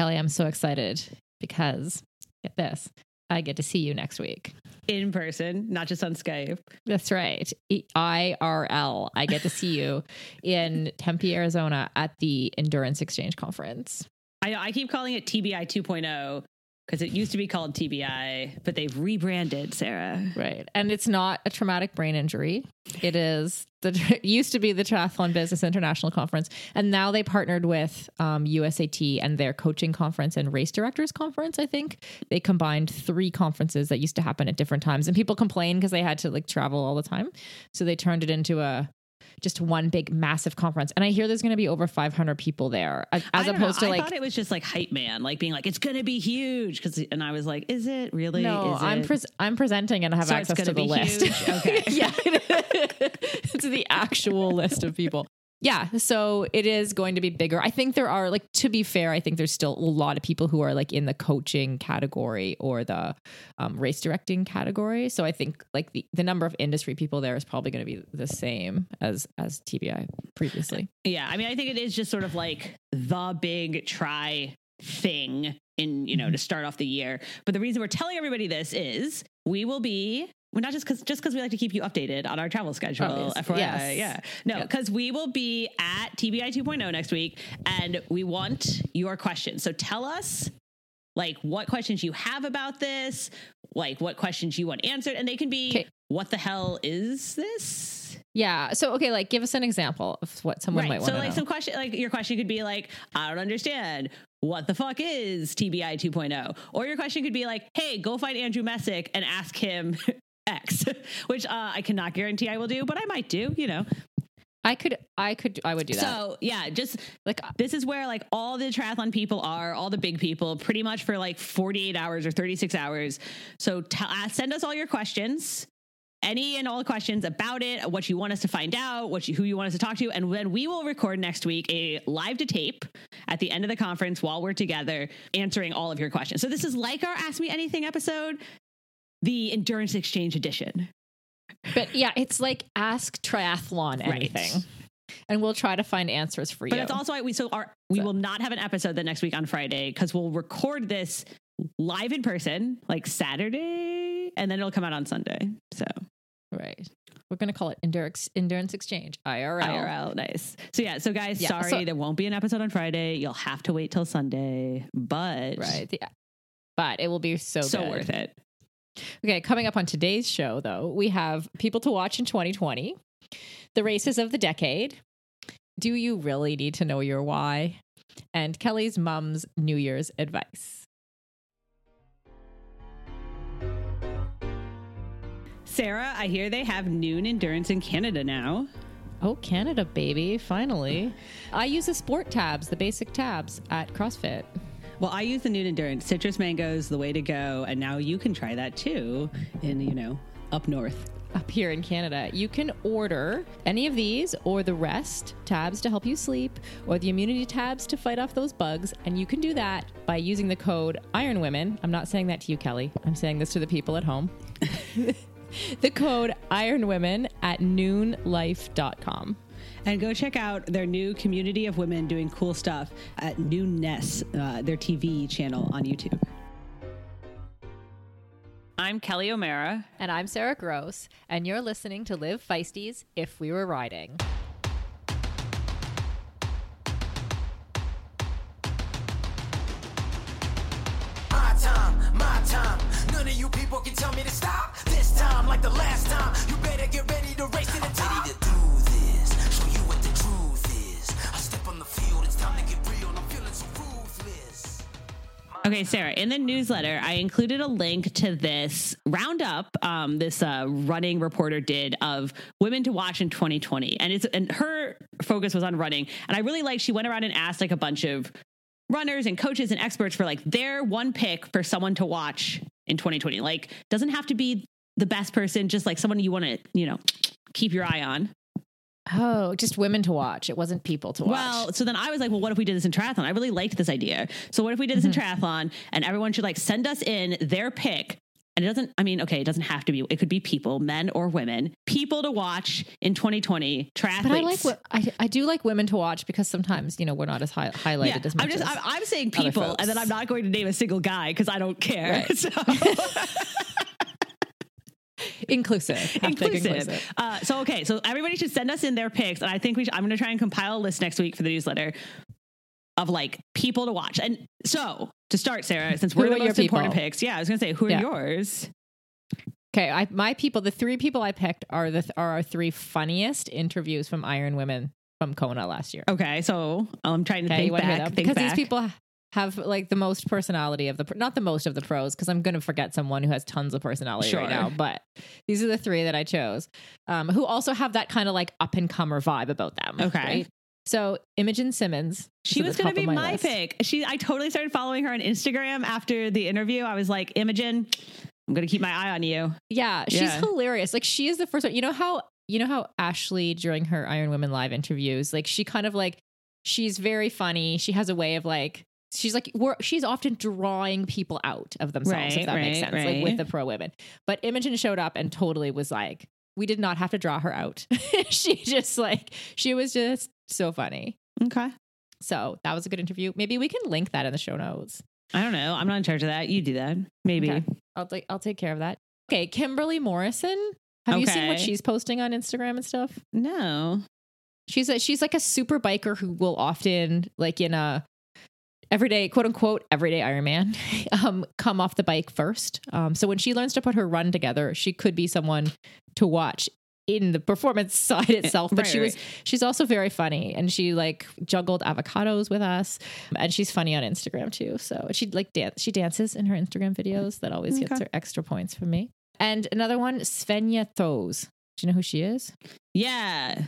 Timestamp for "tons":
333.44-333.74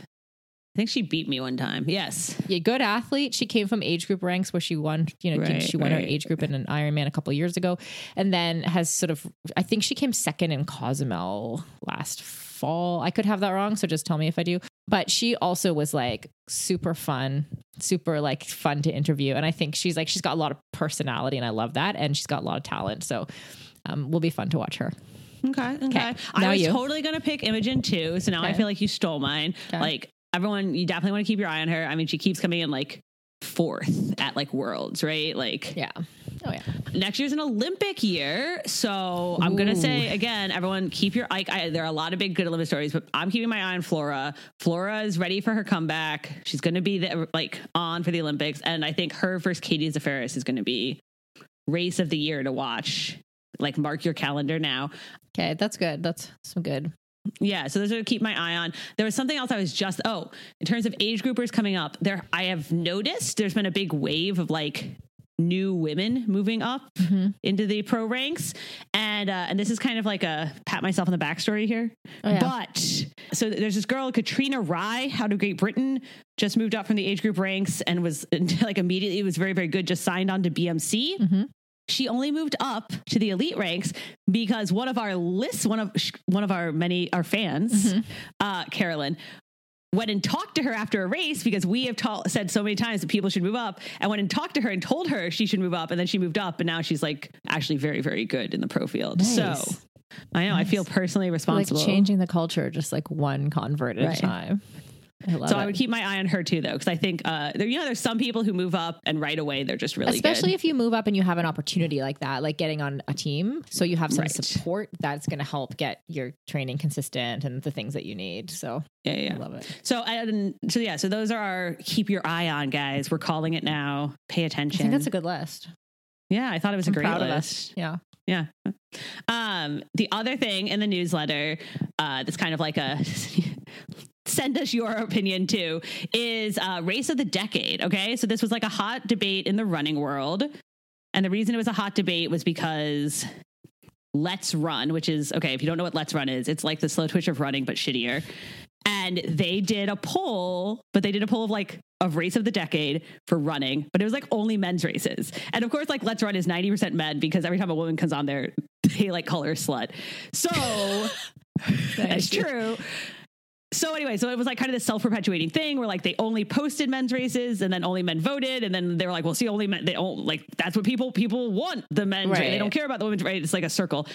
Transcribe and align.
I 0.73 0.75
think 0.75 0.89
she 0.89 1.03
beat 1.03 1.29
me 1.29 1.39
one 1.39 1.55
time. 1.55 1.85
Yes. 1.87 2.35
Yeah, 2.47 2.57
good 2.57 2.81
athlete. 2.81 3.35
She 3.35 3.45
came 3.45 3.67
from 3.67 3.83
age 3.83 4.07
group 4.07 4.23
ranks 4.23 4.51
where 4.51 4.59
she 4.59 4.75
won, 4.75 5.07
you 5.21 5.29
know, 5.29 5.43
Right, 5.43 5.61
she 5.61 5.77
won 5.77 5.91
her 5.91 5.99
age 5.99 6.25
group 6.25 6.41
in 6.41 6.55
an 6.55 6.65
Ironman 6.65 7.05
a 7.05 7.11
couple 7.11 7.29
of 7.29 7.37
years 7.37 7.57
ago, 7.57 7.77
and 8.15 8.33
then 8.33 8.63
has 8.63 8.91
sort 8.91 9.11
of. 9.11 9.23
I 9.55 9.61
think 9.61 9.83
she 9.83 9.93
came 9.93 10.11
second 10.11 10.51
in 10.51 10.65
Cozumel 10.65 11.63
last 11.85 12.23
fall. 12.23 13.01
I 13.01 13.11
could 13.11 13.25
have 13.25 13.41
that 13.41 13.51
wrong, 13.51 13.75
so 13.75 13.85
just 13.85 14.07
tell 14.07 14.17
me 14.17 14.27
if 14.27 14.39
I 14.39 14.43
do. 14.43 14.59
But 14.87 15.11
she 15.11 15.35
also 15.35 15.73
was 15.73 15.93
like 15.93 16.31
super 16.47 16.95
fun, 16.95 17.45
super 17.77 18.19
like 18.19 18.43
fun 18.43 18.81
to 18.81 18.91
interview, 18.91 19.35
and 19.35 19.45
I 19.45 19.51
think 19.51 19.75
she's 19.75 19.95
like 19.95 20.07
she's 20.07 20.23
got 20.23 20.33
a 20.33 20.39
lot 20.39 20.51
of 20.51 20.57
personality, 20.71 21.37
and 21.37 21.45
I 21.45 21.49
love 21.49 21.75
that, 21.75 21.95
and 21.95 22.17
she's 22.17 22.27
got 22.27 22.41
a 22.41 22.45
lot 22.45 22.57
of 22.57 22.63
talent. 22.63 23.03
So, 23.03 23.27
um, 23.85 24.09
will 24.09 24.19
be 24.19 24.31
fun 24.31 24.49
to 24.49 24.57
watch 24.57 24.77
her. 24.77 24.91
Okay. 25.45 25.77
Okay. 25.83 26.15
I 26.33 26.49
was 26.49 26.61
you. 26.61 26.71
totally 26.71 27.01
going 27.01 27.15
to 27.15 27.21
pick 27.21 27.43
Imogen 27.43 27.81
too. 27.81 28.19
So 28.19 28.31
now 28.31 28.43
I 28.43 28.53
feel 28.53 28.65
like 28.65 28.79
you 28.79 28.87
stole 28.87 29.19
mine. 29.19 29.55
Okay. 29.67 29.79
Like 29.79 30.12
everyone, 30.33 30.75
you 30.75 30.85
definitely 30.85 31.11
want 31.11 31.25
to 31.25 31.31
keep 31.31 31.39
your 31.39 31.49
eye 31.49 31.61
on 31.61 31.67
her. 31.67 31.85
I 31.85 31.95
mean, 31.95 32.07
she 32.07 32.17
keeps 32.17 32.39
coming 32.39 32.59
in 32.59 32.71
like 32.71 33.01
fourth 33.41 34.19
at 34.19 34.35
like 34.35 34.53
worlds, 34.53 35.03
right? 35.03 35.35
Like 35.35 35.75
Yeah. 35.75 35.91
Oh 36.45 36.51
yeah. 36.51 36.61
next 36.93 37.19
year's 37.19 37.31
an 37.31 37.39
Olympic 37.39 38.03
year. 38.03 38.61
So 38.65 39.37
I'm 39.41 39.55
going 39.55 39.69
to 39.69 39.75
say 39.75 40.09
again, 40.13 40.51
everyone 40.51 40.89
keep 40.89 41.15
your 41.15 41.27
like, 41.29 41.49
I, 41.49 41.69
there 41.69 41.83
are 41.83 41.87
a 41.87 41.91
lot 41.91 42.11
of 42.13 42.19
big 42.19 42.35
good 42.35 42.47
Olympic 42.47 42.67
stories, 42.67 42.91
but 42.91 43.07
I'm 43.13 43.31
keeping 43.31 43.47
my 43.47 43.59
eye 43.59 43.75
on 43.75 43.81
Flora. 43.81 44.33
Flora 44.59 45.03
is 45.03 45.17
ready 45.17 45.39
for 45.39 45.53
her 45.53 45.63
comeback. 45.63 46.31
She's 46.45 46.59
going 46.61 46.75
to 46.75 46.81
be 46.81 46.99
the, 46.99 47.29
like 47.33 47.59
on 47.75 48.03
for 48.03 48.11
the 48.11 48.21
Olympics. 48.21 48.59
And 48.61 48.83
I 48.83 48.91
think 48.91 49.13
her 49.13 49.39
versus 49.39 49.61
Katie 49.61 49.89
Zaferes 49.89 50.35
is 50.35 50.43
going 50.43 50.57
to 50.57 50.63
be 50.63 50.99
race 51.67 51.99
of 51.99 52.09
the 52.09 52.17
year 52.17 52.43
to 52.43 52.51
watch. 52.51 53.17
Like 53.59 53.77
mark 53.77 54.03
your 54.03 54.15
calendar 54.15 54.59
now. 54.59 54.89
Okay, 55.37 55.53
that's 55.53 55.77
good. 55.77 56.01
That's 56.03 56.29
some 56.43 56.63
good. 56.63 56.91
Yeah, 57.39 57.67
so 57.67 57.79
those 57.79 57.91
are 57.91 57.97
to 57.97 58.03
keep 58.03 58.21
my 58.21 58.37
eye 58.39 58.57
on. 58.57 58.73
There 58.97 59.05
was 59.05 59.15
something 59.15 59.37
else 59.37 59.51
I 59.51 59.57
was 59.57 59.73
just 59.73 60.01
oh, 60.05 60.31
in 60.59 60.65
terms 60.67 60.85
of 60.85 60.93
age 60.99 61.23
groupers 61.23 61.51
coming 61.51 61.75
up, 61.75 61.97
there 62.01 62.23
I 62.33 62.43
have 62.45 62.71
noticed 62.71 63.37
there's 63.37 63.53
been 63.53 63.65
a 63.65 63.71
big 63.71 63.93
wave 63.93 64.39
of 64.39 64.49
like 64.49 64.85
new 65.39 65.73
women 65.73 66.25
moving 66.27 66.61
up 66.61 66.81
Mhm. 66.99 67.33
into 67.41 67.65
the 67.65 67.81
pro 67.81 68.05
ranks, 68.05 68.53
and 68.93 69.29
uh, 69.29 69.47
and 69.49 69.57
this 69.59 69.69
is 69.71 69.79
kind 69.79 69.97
of 69.97 70.05
like 70.05 70.23
a 70.23 70.53
pat 70.65 70.83
myself 70.83 71.07
on 71.07 71.11
the 71.11 71.17
back 71.17 71.39
story 71.39 71.65
here. 71.65 71.91
Oh, 72.23 72.29
yeah. 72.29 72.39
But 72.39 72.77
so 73.33 73.49
there's 73.49 73.75
this 73.75 73.85
girl 73.85 74.11
Katrina 74.11 74.61
Rye 74.61 75.11
out 75.19 75.31
of 75.31 75.39
Great 75.39 75.57
Britain 75.57 76.01
just 76.37 76.55
moved 76.57 76.75
up 76.75 76.85
from 76.87 76.97
the 76.97 77.05
age 77.05 77.21
group 77.21 77.37
ranks 77.39 77.81
and 77.81 78.03
was 78.03 78.25
like 78.61 78.77
immediately 78.77 79.23
was 79.23 79.37
very 79.37 79.53
very 79.53 79.67
good. 79.67 79.87
Just 79.87 80.03
signed 80.03 80.29
on 80.29 80.43
to 80.43 80.51
BMC 80.51 81.17
Mhm. 81.19 81.49
She 81.89 82.07
only 82.07 82.31
moved 82.31 82.55
up 82.59 82.91
to 83.09 83.19
the 83.19 83.31
elite 83.31 83.57
ranks 83.57 83.93
because 84.29 84.71
one 84.71 84.87
of 84.87 84.97
our 84.97 85.15
lists, 85.15 85.65
one 85.65 85.79
of 85.79 85.91
one 86.25 86.43
of 86.43 86.51
our 86.51 86.71
many 86.71 87.11
our 87.13 87.23
fans, 87.23 87.93
uh, 88.39 88.65
Carolyn, 88.65 89.17
went 89.93 90.09
and 90.09 90.23
talked 90.23 90.55
to 90.55 90.63
her 90.63 90.73
after 90.73 91.03
a 91.03 91.07
race 91.07 91.43
because 91.43 91.65
we 91.65 91.85
have 91.85 91.95
ta- 91.95 92.23
said 92.27 92.49
so 92.49 92.63
many 92.63 92.75
times 92.75 93.01
that 93.01 93.07
people 93.07 93.29
should 93.29 93.43
move 93.43 93.55
up, 93.55 93.79
and 93.99 94.09
went 94.09 94.19
and 94.19 94.29
talked 94.31 94.55
to 94.55 94.61
her 94.61 94.69
and 94.69 94.81
told 94.81 95.09
her 95.09 95.29
she 95.29 95.45
should 95.45 95.59
move 95.59 95.73
up, 95.73 95.91
and 95.91 95.99
then 95.99 96.07
she 96.07 96.17
moved 96.17 96.37
up, 96.37 96.59
and 96.59 96.67
now 96.67 96.81
she's 96.81 97.03
like 97.03 97.29
actually 97.47 97.77
very 97.77 98.01
very 98.01 98.25
good 98.25 98.53
in 98.53 98.61
the 98.61 98.67
pro 98.67 98.87
field. 98.87 99.21
So 99.23 99.53
I 100.33 100.47
know 100.47 100.55
I 100.55 100.63
feel 100.63 100.85
personally 100.85 101.31
responsible. 101.31 101.79
Like 101.79 101.85
changing 101.87 102.17
the 102.19 102.27
culture, 102.27 102.69
just 102.69 102.91
like 102.91 103.09
one 103.11 103.49
convert 103.49 103.97
at 103.97 104.05
Right. 104.07 104.17
a 104.17 104.21
time. 104.21 104.61
I 105.27 105.31
so 105.31 105.43
it. 105.43 105.53
I 105.53 105.65
would 105.65 105.75
keep 105.75 105.89
my 105.89 106.01
eye 106.01 106.19
on 106.19 106.25
her 106.27 106.43
too, 106.43 106.61
though, 106.61 106.73
because 106.73 106.87
I 106.87 106.95
think 106.95 107.21
uh, 107.25 107.51
there, 107.55 107.67
you 107.67 107.77
know, 107.79 107.85
there's 107.85 107.99
some 107.99 108.17
people 108.17 108.43
who 108.43 108.53
move 108.53 108.75
up 108.75 108.99
and 109.05 109.19
right 109.21 109.37
away 109.37 109.63
they're 109.63 109.77
just 109.77 109.97
really 109.97 110.11
Especially 110.13 110.49
good. 110.49 110.55
if 110.55 110.63
you 110.65 110.73
move 110.73 110.93
up 110.93 111.07
and 111.07 111.15
you 111.15 111.23
have 111.23 111.37
an 111.37 111.45
opportunity 111.45 112.01
like 112.01 112.19
that, 112.19 112.43
like 112.43 112.57
getting 112.57 112.81
on 112.81 113.01
a 113.07 113.13
team, 113.13 113.63
so 113.69 113.85
you 113.85 113.97
have 113.97 114.11
some 114.11 114.23
Right. 114.23 114.31
support 114.31 114.89
that's 114.99 115.27
going 115.27 115.39
to 115.39 115.45
help 115.45 115.77
get 115.77 116.01
your 116.07 116.33
training 116.47 116.77
consistent 116.77 117.43
and 117.43 117.61
the 117.61 117.71
things 117.71 117.93
that 117.93 118.05
you 118.05 118.15
need. 118.15 118.49
So 118.51 118.83
yeah, 119.03 119.13
yeah. 119.15 119.33
I 119.35 119.37
love 119.37 119.53
it. 119.53 119.79
So 119.83 120.01
and 120.03 120.55
so 120.69 120.79
yeah, 120.79 120.95
so 120.97 121.09
those 121.09 121.31
are 121.31 121.39
our 121.39 121.77
keep 121.83 122.09
your 122.09 122.21
eye 122.25 122.49
on 122.49 122.69
guys. 122.69 123.09
We're 123.11 123.17
calling 123.17 123.53
it 123.53 123.63
now. 123.63 124.13
Pay 124.29 124.43
I 124.43 124.45
attention. 124.45 124.77
think 124.79 124.91
that's 124.91 125.07
a 125.07 125.11
good 125.11 125.25
list. 125.25 125.69
yeah, 126.29 126.49
I 126.51 126.59
thought 126.59 126.73
it 126.73 126.77
was 126.77 126.87
I'm 126.87 126.93
a 126.93 126.95
great 126.95 127.19
list. 127.19 127.71
us. 127.71 127.73
Yeah. 127.75 127.95
Yeah. 128.25 128.45
Um, 129.27 129.83
the 129.95 130.07
other 130.11 130.37
thing 130.37 130.69
in 130.69 130.79
the 130.79 130.87
newsletter 130.87 131.57
uh, 131.99 132.23
that's 132.23 132.37
kind 132.37 132.53
of 132.53 132.59
like 132.61 132.77
a 132.77 132.99
send 134.25 134.57
us 134.57 134.73
your 134.73 134.91
opinion 134.91 135.47
too 135.47 135.81
is 136.13 136.57
uh, 136.57 136.81
race 136.83 137.09
of 137.09 137.17
the 137.17 137.25
decade. 137.25 137.81
Okay, 137.81 138.15
so 138.15 138.27
this 138.27 138.41
was 138.41 138.51
like 138.51 138.63
a 138.63 138.69
hot 138.69 139.07
debate 139.07 139.47
in 139.47 139.55
the 139.55 139.65
running 139.65 139.99
world, 139.99 140.43
and 141.13 141.25
the 141.25 141.29
reason 141.29 141.55
it 141.55 141.57
was 141.57 141.67
a 141.67 141.73
hot 141.73 141.95
debate 141.95 142.29
was 142.29 142.43
because. 142.43 143.25
Let's 144.15 144.53
Run, 144.53 144.93
which 144.93 145.09
is 145.09 145.33
okay. 145.33 145.55
If 145.55 145.63
you 145.63 145.65
don't 145.65 145.75
know 145.75 145.83
what 145.83 145.95
Let's 145.95 146.13
Run 146.13 146.29
is, 146.29 146.47
it's 146.47 146.63
like 146.63 146.79
the 146.79 146.85
Slowtwitch 146.85 147.27
of 147.27 147.39
running, 147.39 147.65
but 147.65 147.77
shittier. 147.77 148.21
And 148.85 149.17
they 149.27 149.59
did 149.59 149.89
a 149.89 149.95
poll, 149.95 150.81
but 150.93 151.01
they 151.01 151.11
did 151.11 151.23
a 151.23 151.27
poll 151.27 151.45
of 151.45 151.49
like 151.49 151.79
of 152.03 152.15
race 152.15 152.35
of 152.35 152.45
the 152.45 152.51
decade 152.51 153.03
for 153.27 153.39
running, 153.39 153.87
but 153.91 154.01
it 154.01 154.03
was 154.03 154.13
like 154.13 154.25
only 154.29 154.57
men's 154.57 154.83
races. 154.83 155.31
And 155.53 155.63
of 155.63 155.71
course, 155.71 155.89
like 155.89 156.03
Let's 156.03 156.21
Run 156.21 156.35
is 156.35 156.45
90% 156.45 156.93
men 156.93 157.19
because 157.19 157.45
every 157.45 157.57
time 157.57 157.69
a 157.69 157.75
woman 157.75 157.97
comes 157.97 158.13
on 158.13 158.25
there, 158.25 158.53
they 158.83 159.09
like 159.09 159.25
call 159.25 159.43
her 159.43 159.51
a 159.51 159.55
slut. 159.55 159.91
So 160.33 160.49
that's 161.97 162.29
true. 162.29 162.77
So 163.73 163.93
anyway, 163.95 164.17
so 164.17 164.29
it 164.29 164.37
was 164.37 164.47
like 164.47 164.57
kind 164.57 164.69
of 164.69 164.73
this 164.73 164.85
self-perpetuating 164.85 165.49
thing 165.49 165.77
where 165.77 165.87
like 165.87 166.03
they 166.03 166.15
only 166.19 166.45
posted 166.45 166.89
men's 166.89 167.11
races 167.11 167.61
and 167.61 167.73
then 167.73 167.83
only 167.83 168.03
men 168.03 168.19
voted 168.19 168.63
and 168.63 168.73
then 168.73 168.97
they 168.97 169.05
were 169.05 169.11
like, 169.11 169.25
well, 169.25 169.33
see, 169.33 169.47
only 169.47 169.67
men 169.67 169.83
they 169.85 169.93
don't 169.93 170.19
like 170.25 170.45
that's 170.57 170.75
what 170.75 170.85
people 170.85 171.11
people 171.11 171.51
want 171.51 171.85
the 171.91 172.05
men 172.05 172.29
race. 172.29 172.39
They 172.39 172.57
don't 172.57 172.69
care 172.69 172.85
about 172.85 172.99
the 172.99 173.05
women's 173.05 173.23
race. 173.23 173.43
It's 173.43 173.53
like 173.53 173.63
a 173.63 173.69
circle. 173.69 174.07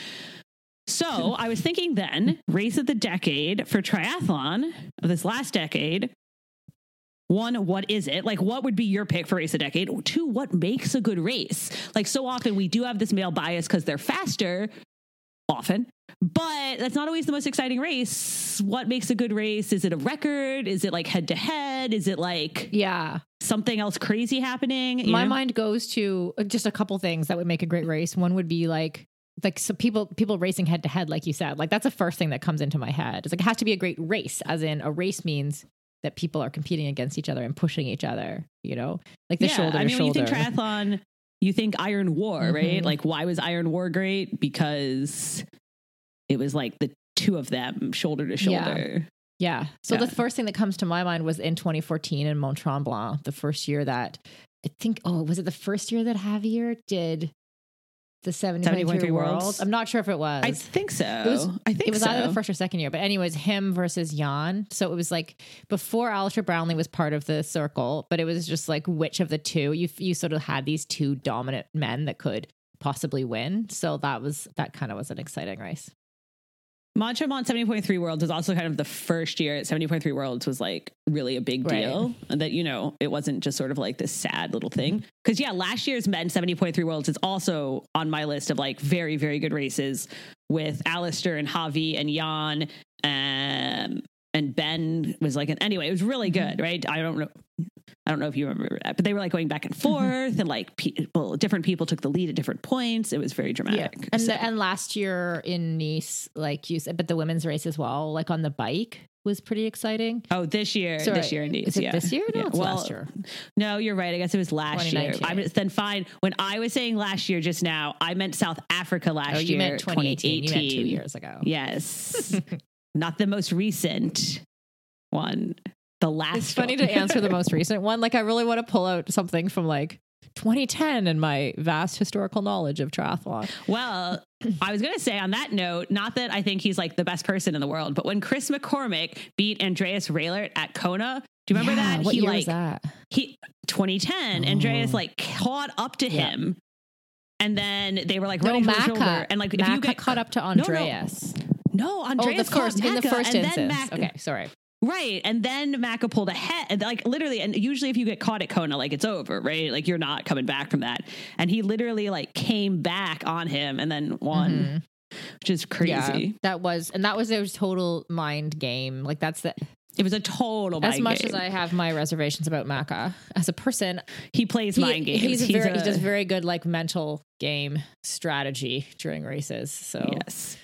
So 0.87 1.35
I 1.35 1.49
was 1.49 1.61
thinking 1.61 1.97
then, 1.97 2.41
race 2.49 2.79
of 2.79 2.87
the 2.87 2.95
decade 2.95 3.69
for 3.69 3.83
triathlon 3.83 4.73
of 5.03 5.09
this 5.11 5.23
last 5.23 5.53
decade. 5.53 6.11
One, 7.27 7.67
what 7.67 7.91
is 7.91 8.09
it? 8.09 8.25
Like, 8.25 8.41
what 8.41 8.65
would 8.65 8.75
be 8.75 8.87
your 8.87 9.05
pick 9.05 9.27
for 9.27 9.37
race 9.37 9.53
of 9.53 9.59
the 9.59 9.67
decade? 9.67 9.91
Two, 10.07 10.25
what 10.25 10.55
makes 10.55 10.95
a 10.95 11.03
good 11.03 11.19
race? 11.19 11.71
Like, 11.95 12.07
so 12.07 12.27
often 12.27 12.57
we 12.57 12.69
do 12.69 12.85
have 12.85 12.99
this 12.99 13.13
male 13.13 13.31
bias 13.31 13.67
because 13.67 13.85
they're 13.85 13.99
faster, 13.99 14.71
often, 15.49 15.87
but 16.21 16.79
that's 16.79 16.95
not 16.95 17.09
always 17.09 17.27
the 17.27 17.33
most 17.33 17.47
exciting 17.47 17.81
race. 17.81 18.61
What 18.61 18.89
makes 18.89 19.11
a 19.11 19.15
good 19.15 19.33
race? 19.33 19.73
Is 19.73 19.85
it 19.85 19.93
a 19.93 19.97
record? 19.97 20.69
Is 20.69 20.85
it 20.85 20.93
like 20.93 21.07
head 21.07 21.29
to 21.29 21.35
head? 21.35 21.95
Is 21.95 22.07
it 22.09 22.19
like 22.19 22.69
Yeah. 22.73 23.21
something 23.41 23.79
else 23.79 23.99
crazy 23.99 24.41
happening? 24.41 25.11
My 25.11 25.23
know? 25.25 25.29
mind 25.31 25.55
goes 25.55 25.87
to 25.89 26.35
uh, 26.39 26.45
just 26.45 26.67
a 26.67 26.71
couple 26.71 26.99
things 26.99 27.29
that 27.29 27.37
would 27.37 27.47
make 27.47 27.63
a 27.63 27.67
great 27.67 27.87
race. 27.87 28.17
One 28.17 28.35
would 28.35 28.49
be 28.49 28.69
like 28.69 29.07
like 29.45 29.59
so 29.59 29.73
people 29.75 30.07
people 30.07 30.39
racing 30.39 30.67
head 30.67 30.83
to 30.83 30.89
head, 30.89 31.09
like 31.09 31.27
you 31.27 31.33
said. 31.33 31.59
Like 31.59 31.71
that's 31.71 31.85
the 31.85 31.91
first 31.93 32.19
thing 32.19 32.31
that 32.31 32.41
comes 32.41 32.61
into 32.61 32.79
my 32.79 32.91
head. 32.91 33.25
It's 33.25 33.33
like 33.33 33.41
it 33.41 33.45
has 33.45 33.57
to 33.59 33.65
be 33.65 33.73
a 33.73 33.77
great 33.77 33.97
race, 34.01 34.41
as 34.43 34.63
in 34.63 34.81
a 34.81 34.91
race 34.91 35.25
means 35.25 35.65
that 36.03 36.17
people 36.17 36.41
are 36.43 36.51
competing 36.51 36.87
against 36.89 37.19
each 37.19 37.29
other 37.29 37.43
and 37.43 37.55
pushing 37.57 37.87
each 37.87 38.03
other. 38.05 38.45
You 38.65 38.75
know, 38.75 39.01
like 39.31 39.39
the 39.39 39.47
yeah, 39.47 39.55
shoulder 39.55 39.79
I 39.79 39.85
mean, 39.85 39.97
when 39.97 40.07
you 40.09 40.13
think 40.13 40.29
triathlon, 40.29 41.01
you 41.41 41.53
think 41.53 41.75
Iron 41.79 42.15
War, 42.15 42.41
right? 42.53 42.83
Mhm. 42.83 42.85
Like, 42.85 43.05
why 43.05 43.25
was 43.25 43.39
Iron 43.39 43.71
War 43.71 43.91
great? 43.91 44.41
Because 44.41 45.45
it 46.29 46.39
was 46.39 46.55
like 46.55 46.75
the 46.81 46.91
two 47.17 47.37
of 47.37 47.49
them 47.51 47.93
shoulder 47.93 48.27
to 48.27 48.51
Yeah. 48.51 48.65
shoulder. 48.65 49.09
Yeah. 49.39 49.67
So 49.85 49.95
Yeah. 49.95 50.01
the 50.05 50.09
first 50.15 50.35
thing 50.37 50.47
that 50.47 50.55
comes 50.55 50.77
to 50.79 50.87
my 50.87 51.05
mind 51.05 51.25
was 51.25 51.39
in 51.39 51.55
2014 51.55 52.27
in 52.27 52.39
Mont 52.39 52.59
Tremblant, 52.59 53.23
the 53.25 53.33
first 53.33 53.69
year 53.69 53.85
that 53.85 54.19
I 54.67 54.71
think, 54.81 55.01
oh, 55.05 55.23
was 55.23 55.39
it 55.39 55.45
the 55.45 55.53
first 55.53 55.93
year 55.93 56.03
that 56.05 56.17
Javier 56.17 56.77
did 56.89 57.31
the 58.29 58.33
70.3 58.33 58.85
70.3 58.85 59.11
Worlds? 59.11 59.43
Worlds? 59.45 59.61
I'm 59.61 59.71
not 59.71 59.89
sure 59.89 60.01
if 60.01 60.09
it 60.09 60.19
was. 60.19 60.45
I 60.45 60.53
think 60.53 60.91
so. 60.91 61.05
It 61.05 61.29
was- 61.31 61.49
I 61.67 61.73
think 61.73 61.89
it 61.89 61.91
was 61.95 62.03
so. 62.03 62.11
either 62.11 62.27
the 62.29 62.33
first 62.35 62.51
or 62.51 62.55
second 62.55 62.81
year, 62.81 62.91
but 62.91 62.99
anyways, 63.01 63.35
him 63.35 63.73
versus 63.75 64.13
Jan. 64.13 64.67
So 64.71 64.93
it 64.93 64.95
was 64.95 65.11
like 65.11 65.41
before 65.69 66.11
Alistair 66.11 66.43
Brownlee 66.43 66.75
was 66.75 66.87
part 66.89 67.13
of 67.13 67.25
the 67.25 67.43
circle, 67.43 68.07
but 68.11 68.21
it 68.21 68.25
was 68.25 68.47
just 68.47 68.69
like 68.69 68.87
which 68.87 69.21
of 69.21 69.29
the 69.29 69.39
two 69.39 69.73
you 69.73 69.89
you 69.99 70.15
sort 70.15 70.33
of 70.33 70.43
had 70.43 70.67
these 70.67 70.85
two 70.85 71.15
dominant 71.15 71.67
men 71.75 72.05
that 72.07 72.19
could 72.19 72.49
possibly 72.81 73.25
win. 73.25 73.69
So 73.71 73.97
that 73.99 74.23
was 74.23 74.47
that 74.57 74.73
kind 74.73 74.93
of 74.93 74.99
was 74.99 75.11
an 75.11 75.19
exciting 75.19 75.59
race. 75.59 75.91
Montreal 76.99 77.45
70.3 77.45 78.01
Worlds 78.01 78.23
was 78.23 78.31
also 78.31 78.55
kind 78.55 78.67
of 78.67 78.77
the 78.77 78.85
first 78.85 79.39
year 79.39 79.55
at 79.57 79.67
70.3 79.67 80.13
Worlds 80.13 80.47
was 80.49 80.61
like 80.61 80.93
really 81.09 81.37
a 81.37 81.41
big 81.41 81.65
Right. 81.65 81.83
deal. 81.83 82.13
And 82.29 82.41
that, 82.41 82.51
you 82.51 82.65
know, 82.65 82.97
it 82.99 83.07
wasn't 83.07 83.41
just 83.41 83.57
sort 83.57 83.71
of 83.71 83.79
like 83.79 83.99
this 83.99 84.11
sad 84.11 84.53
little 84.53 84.69
thing. 84.69 85.05
Because, 85.23 85.39
yeah, 85.39 85.53
last 85.53 85.87
year's 85.87 86.09
men 86.09 86.29
70.3 86.29 86.85
Worlds 86.85 87.09
is 87.09 87.17
also 87.23 87.85
on 87.95 88.11
my 88.11 88.25
list 88.25 88.51
of 88.51 88.59
like 88.59 88.81
very, 88.81 89.17
very 89.17 89.39
good 89.39 89.53
races 89.53 90.09
with 90.49 90.83
Alistair 90.87 91.37
and 91.37 91.47
Javi 91.47 91.99
and 91.99 92.09
Jan. 92.11 92.69
Um, 93.05 94.03
and 94.35 94.55
Ben 94.57 95.15
was 95.21 95.37
like, 95.37 95.51
an, 95.51 95.59
anyway, 95.63 95.87
it 95.87 95.93
was 95.93 96.03
really 96.03 96.31
good, 96.31 96.61
right? 96.61 96.85
I 96.89 97.01
don't 97.01 97.17
know. 97.19 97.29
I 98.07 98.11
don't 98.11 98.21
know 98.21 98.29
if 98.29 98.37
you 98.37 98.47
remember 98.49 98.79
that, 98.85 98.97
but 98.97 99.05
they 99.05 99.13
were 99.13 99.21
like 99.21 99.33
going 99.33 99.49
back 99.49 99.65
and 99.65 99.75
mm-hmm. 99.75 99.81
forth, 99.81 100.39
and 100.39 100.49
like 100.49 100.77
people, 100.77 101.37
different 101.37 101.65
people 101.65 101.87
took 101.87 102.01
the 102.01 102.09
lead 102.11 102.29
at 102.29 102.35
different 102.35 102.63
points. 102.63 103.13
It 103.13 103.19
was 103.19 103.33
very 103.33 103.53
dramatic. 103.53 104.09
And 104.13 104.21
So- 104.21 104.29
the, 104.29 104.43
and 104.43 104.59
last 104.59 104.97
year 104.97 105.43
in 105.45 105.79
Nice, 105.79 106.29
like 106.35 106.71
you 106.71 106.81
said, 106.81 106.97
but 106.97 107.09
the 107.09 107.17
women's 107.17 107.45
race 107.47 107.67
as 107.67 107.79
well, 107.79 108.13
like 108.13 108.31
on 108.31 108.43
the 108.43 108.51
bike 108.51 109.01
was 109.25 109.41
pretty 109.41 109.67
exciting. 109.67 110.25
Oh, 110.31 110.47
this 110.47 110.75
year, 110.75 110.99
Sorry, 111.01 111.19
this 111.19 111.31
year 111.33 111.43
indeed. 111.43 111.69
is 111.69 111.77
it 111.77 111.83
yeah. 111.83 111.93
this 111.93 112.11
year? 112.13 112.25
No, 112.35 112.41
Yeah. 112.41 112.47
it's 112.47 112.59
Well, 112.59 112.75
last 112.77 112.89
year. 112.89 113.09
No, 113.57 113.77
you're 113.77 113.95
right. 113.95 114.15
I 114.15 114.19
guess 114.19 114.35
it 114.35 114.39
was 114.39 114.53
last 114.53 114.93
year. 114.93 115.13
I'm 115.23 115.43
then 115.55 115.69
fine. 115.69 116.07
When 116.21 116.35
I 116.39 116.59
was 116.59 116.73
saying 116.73 116.97
last 116.97 117.29
year 117.29 117.41
just 117.41 117.63
now, 117.63 117.95
I 118.01 118.15
meant 118.15 118.35
South 118.35 118.59
Africa 118.71 119.13
last 119.13 119.37
Oh, 119.37 119.39
you 119.39 119.49
year. 119.51 119.59
meant 119.59 119.81
2018. 119.81 120.45
You 120.45 120.51
meant 120.51 120.71
two 120.71 120.81
years 120.81 121.15
ago. 121.15 121.41
Yes, 121.43 122.35
not 122.95 123.19
the 123.19 123.27
most 123.27 123.53
recent 123.53 124.41
one. 125.11 125.55
The 126.01 126.11
last. 126.11 126.37
It's 126.37 126.53
funny 126.53 126.77
to 126.77 126.91
answer 126.91 127.21
the 127.21 127.31
most 127.31 127.53
recent 127.53 127.83
one. 127.83 128.01
Like, 128.01 128.15
I 128.15 128.21
really 128.21 128.45
want 128.45 128.65
to 128.65 128.71
pull 128.71 128.87
out 128.87 129.11
something 129.13 129.49
from 129.49 129.67
like 129.67 129.99
2010 130.37 131.07
and 131.09 131.21
my 131.21 131.53
vast 131.59 131.99
historical 131.99 132.43
knowledge 132.43 132.79
of 132.81 132.91
triathlon. 132.93 133.51
Well, 133.67 134.23
I 134.63 134.71
was 134.71 134.81
going 134.81 134.95
to 134.95 135.01
say 135.01 135.19
on 135.19 135.33
that 135.33 135.53
note, 135.53 135.91
not 135.91 136.15
that 136.15 136.33
I 136.33 136.43
think 136.43 136.61
he's 136.63 136.79
like 136.79 136.95
the 136.97 137.05
best 137.05 137.25
person 137.27 137.55
in 137.57 137.61
the 137.61 137.67
world, 137.67 137.95
but 137.95 138.05
when 138.05 138.21
Chris 138.21 138.49
McCormick 138.51 139.19
beat 139.37 139.61
Andreas 139.63 140.09
Raelert 140.09 140.51
at 140.55 140.75
Kona, 140.75 141.23
do 141.47 141.55
you 141.55 141.59
remember 141.59 141.81
Yeah, 141.81 141.97
that? 141.97 142.05
What 142.05 142.15
he 142.15 142.21
year 142.21 142.31
like 142.31 142.37
was 142.37 142.47
that? 142.47 142.85
he 143.11 143.37
2010 143.67 144.45
andreas 144.45 144.93
Oh. 144.93 144.97
like 144.97 145.17
caught 145.17 145.71
up 145.79 145.97
to 145.97 146.09
Yeah. 146.09 146.31
him 146.31 146.57
and 147.41 147.57
then 147.59 148.01
they 148.07 148.19
were 148.19 148.27
like 148.27 148.43
No, 148.43 148.51
running 148.51 148.65
for 148.65 148.73
shoulder 148.81 149.01
Macca. 149.01 149.27
and 149.31 149.39
like 149.41 149.53
if 149.55 149.67
you 149.69 149.81
get 149.81 149.97
caught 149.99 150.19
up 150.19 150.31
to 150.33 150.41
no. 150.41 150.47
Andreas. 150.47 151.35
no 151.73 152.03
Oh, 152.03 152.11
andreas 152.11 152.49
the 152.49 152.55
first 152.57 152.85
in 152.85 152.95
the 152.95 153.03
first 153.03 153.35
instance. 153.35 153.75
okay, 153.93 154.13
sorry. 154.17 154.49
Right 154.83 155.21
and 155.25 155.43
then 155.43 155.75
Macca 155.83 156.11
pulled 156.11 156.29
ahead 156.29 156.81
like 156.83 157.07
literally 157.07 157.41
and 157.41 157.57
usually 157.57 157.91
if 157.91 157.97
you 157.97 158.05
get 158.05 158.21
caught 158.21 158.43
at 158.43 158.49
kona 158.49 158.77
like 158.77 158.93
it's 158.93 159.05
over 159.05 159.41
right 159.41 159.73
like 159.73 159.89
you're 159.89 159.99
not 159.99 160.25
coming 160.25 160.47
back 160.47 160.71
from 160.71 160.81
that 160.81 161.01
and 161.37 161.51
he 161.51 161.63
literally 161.63 162.11
like 162.11 162.33
came 162.35 162.81
back 162.83 163.25
on 163.27 163.47
him 163.49 163.81
and 163.81 163.91
then 163.91 164.19
won 164.21 164.83
which 165.41 165.51
is 165.51 165.65
crazy 165.65 165.95
Mm-hmm. 165.95 166.19
Yeah, 166.19 166.33
that 166.43 166.61
was, 166.61 166.91
and 166.91 167.05
that 167.07 167.17
was 167.17 167.31
a 167.31 167.49
total 167.49 168.05
mind 168.11 168.59
game. 168.59 169.05
Like 169.05 169.21
that's 169.21 169.41
the 169.41 169.55
it 169.97 170.03
was 170.03 170.13
a 170.13 170.21
total 170.21 170.85
as 170.85 171.01
much 171.01 171.21
game. 171.21 171.29
as 171.31 171.35
I 171.35 171.45
have 171.49 171.73
my 171.73 171.93
reservations 171.93 172.47
about 172.47 172.67
Macca 172.67 173.15
as 173.35 173.49
a 173.49 173.53
person. 173.55 174.03
he 174.35 174.45
plays 174.47 174.77
he- 174.77 174.83
mind 174.83 175.07
games 175.07 175.23
He's, 175.23 175.43
a 175.49 175.53
very, 175.53 175.79
he 175.79 175.83
does 175.85 175.97
very 175.97 176.25
good 176.27 176.45
like 176.45 176.67
mental 176.67 177.23
game 177.41 177.79
strategy 178.05 178.87
during 178.99 179.25
races. 179.25 179.73
So 179.73 180.07
Yes. 180.27 180.57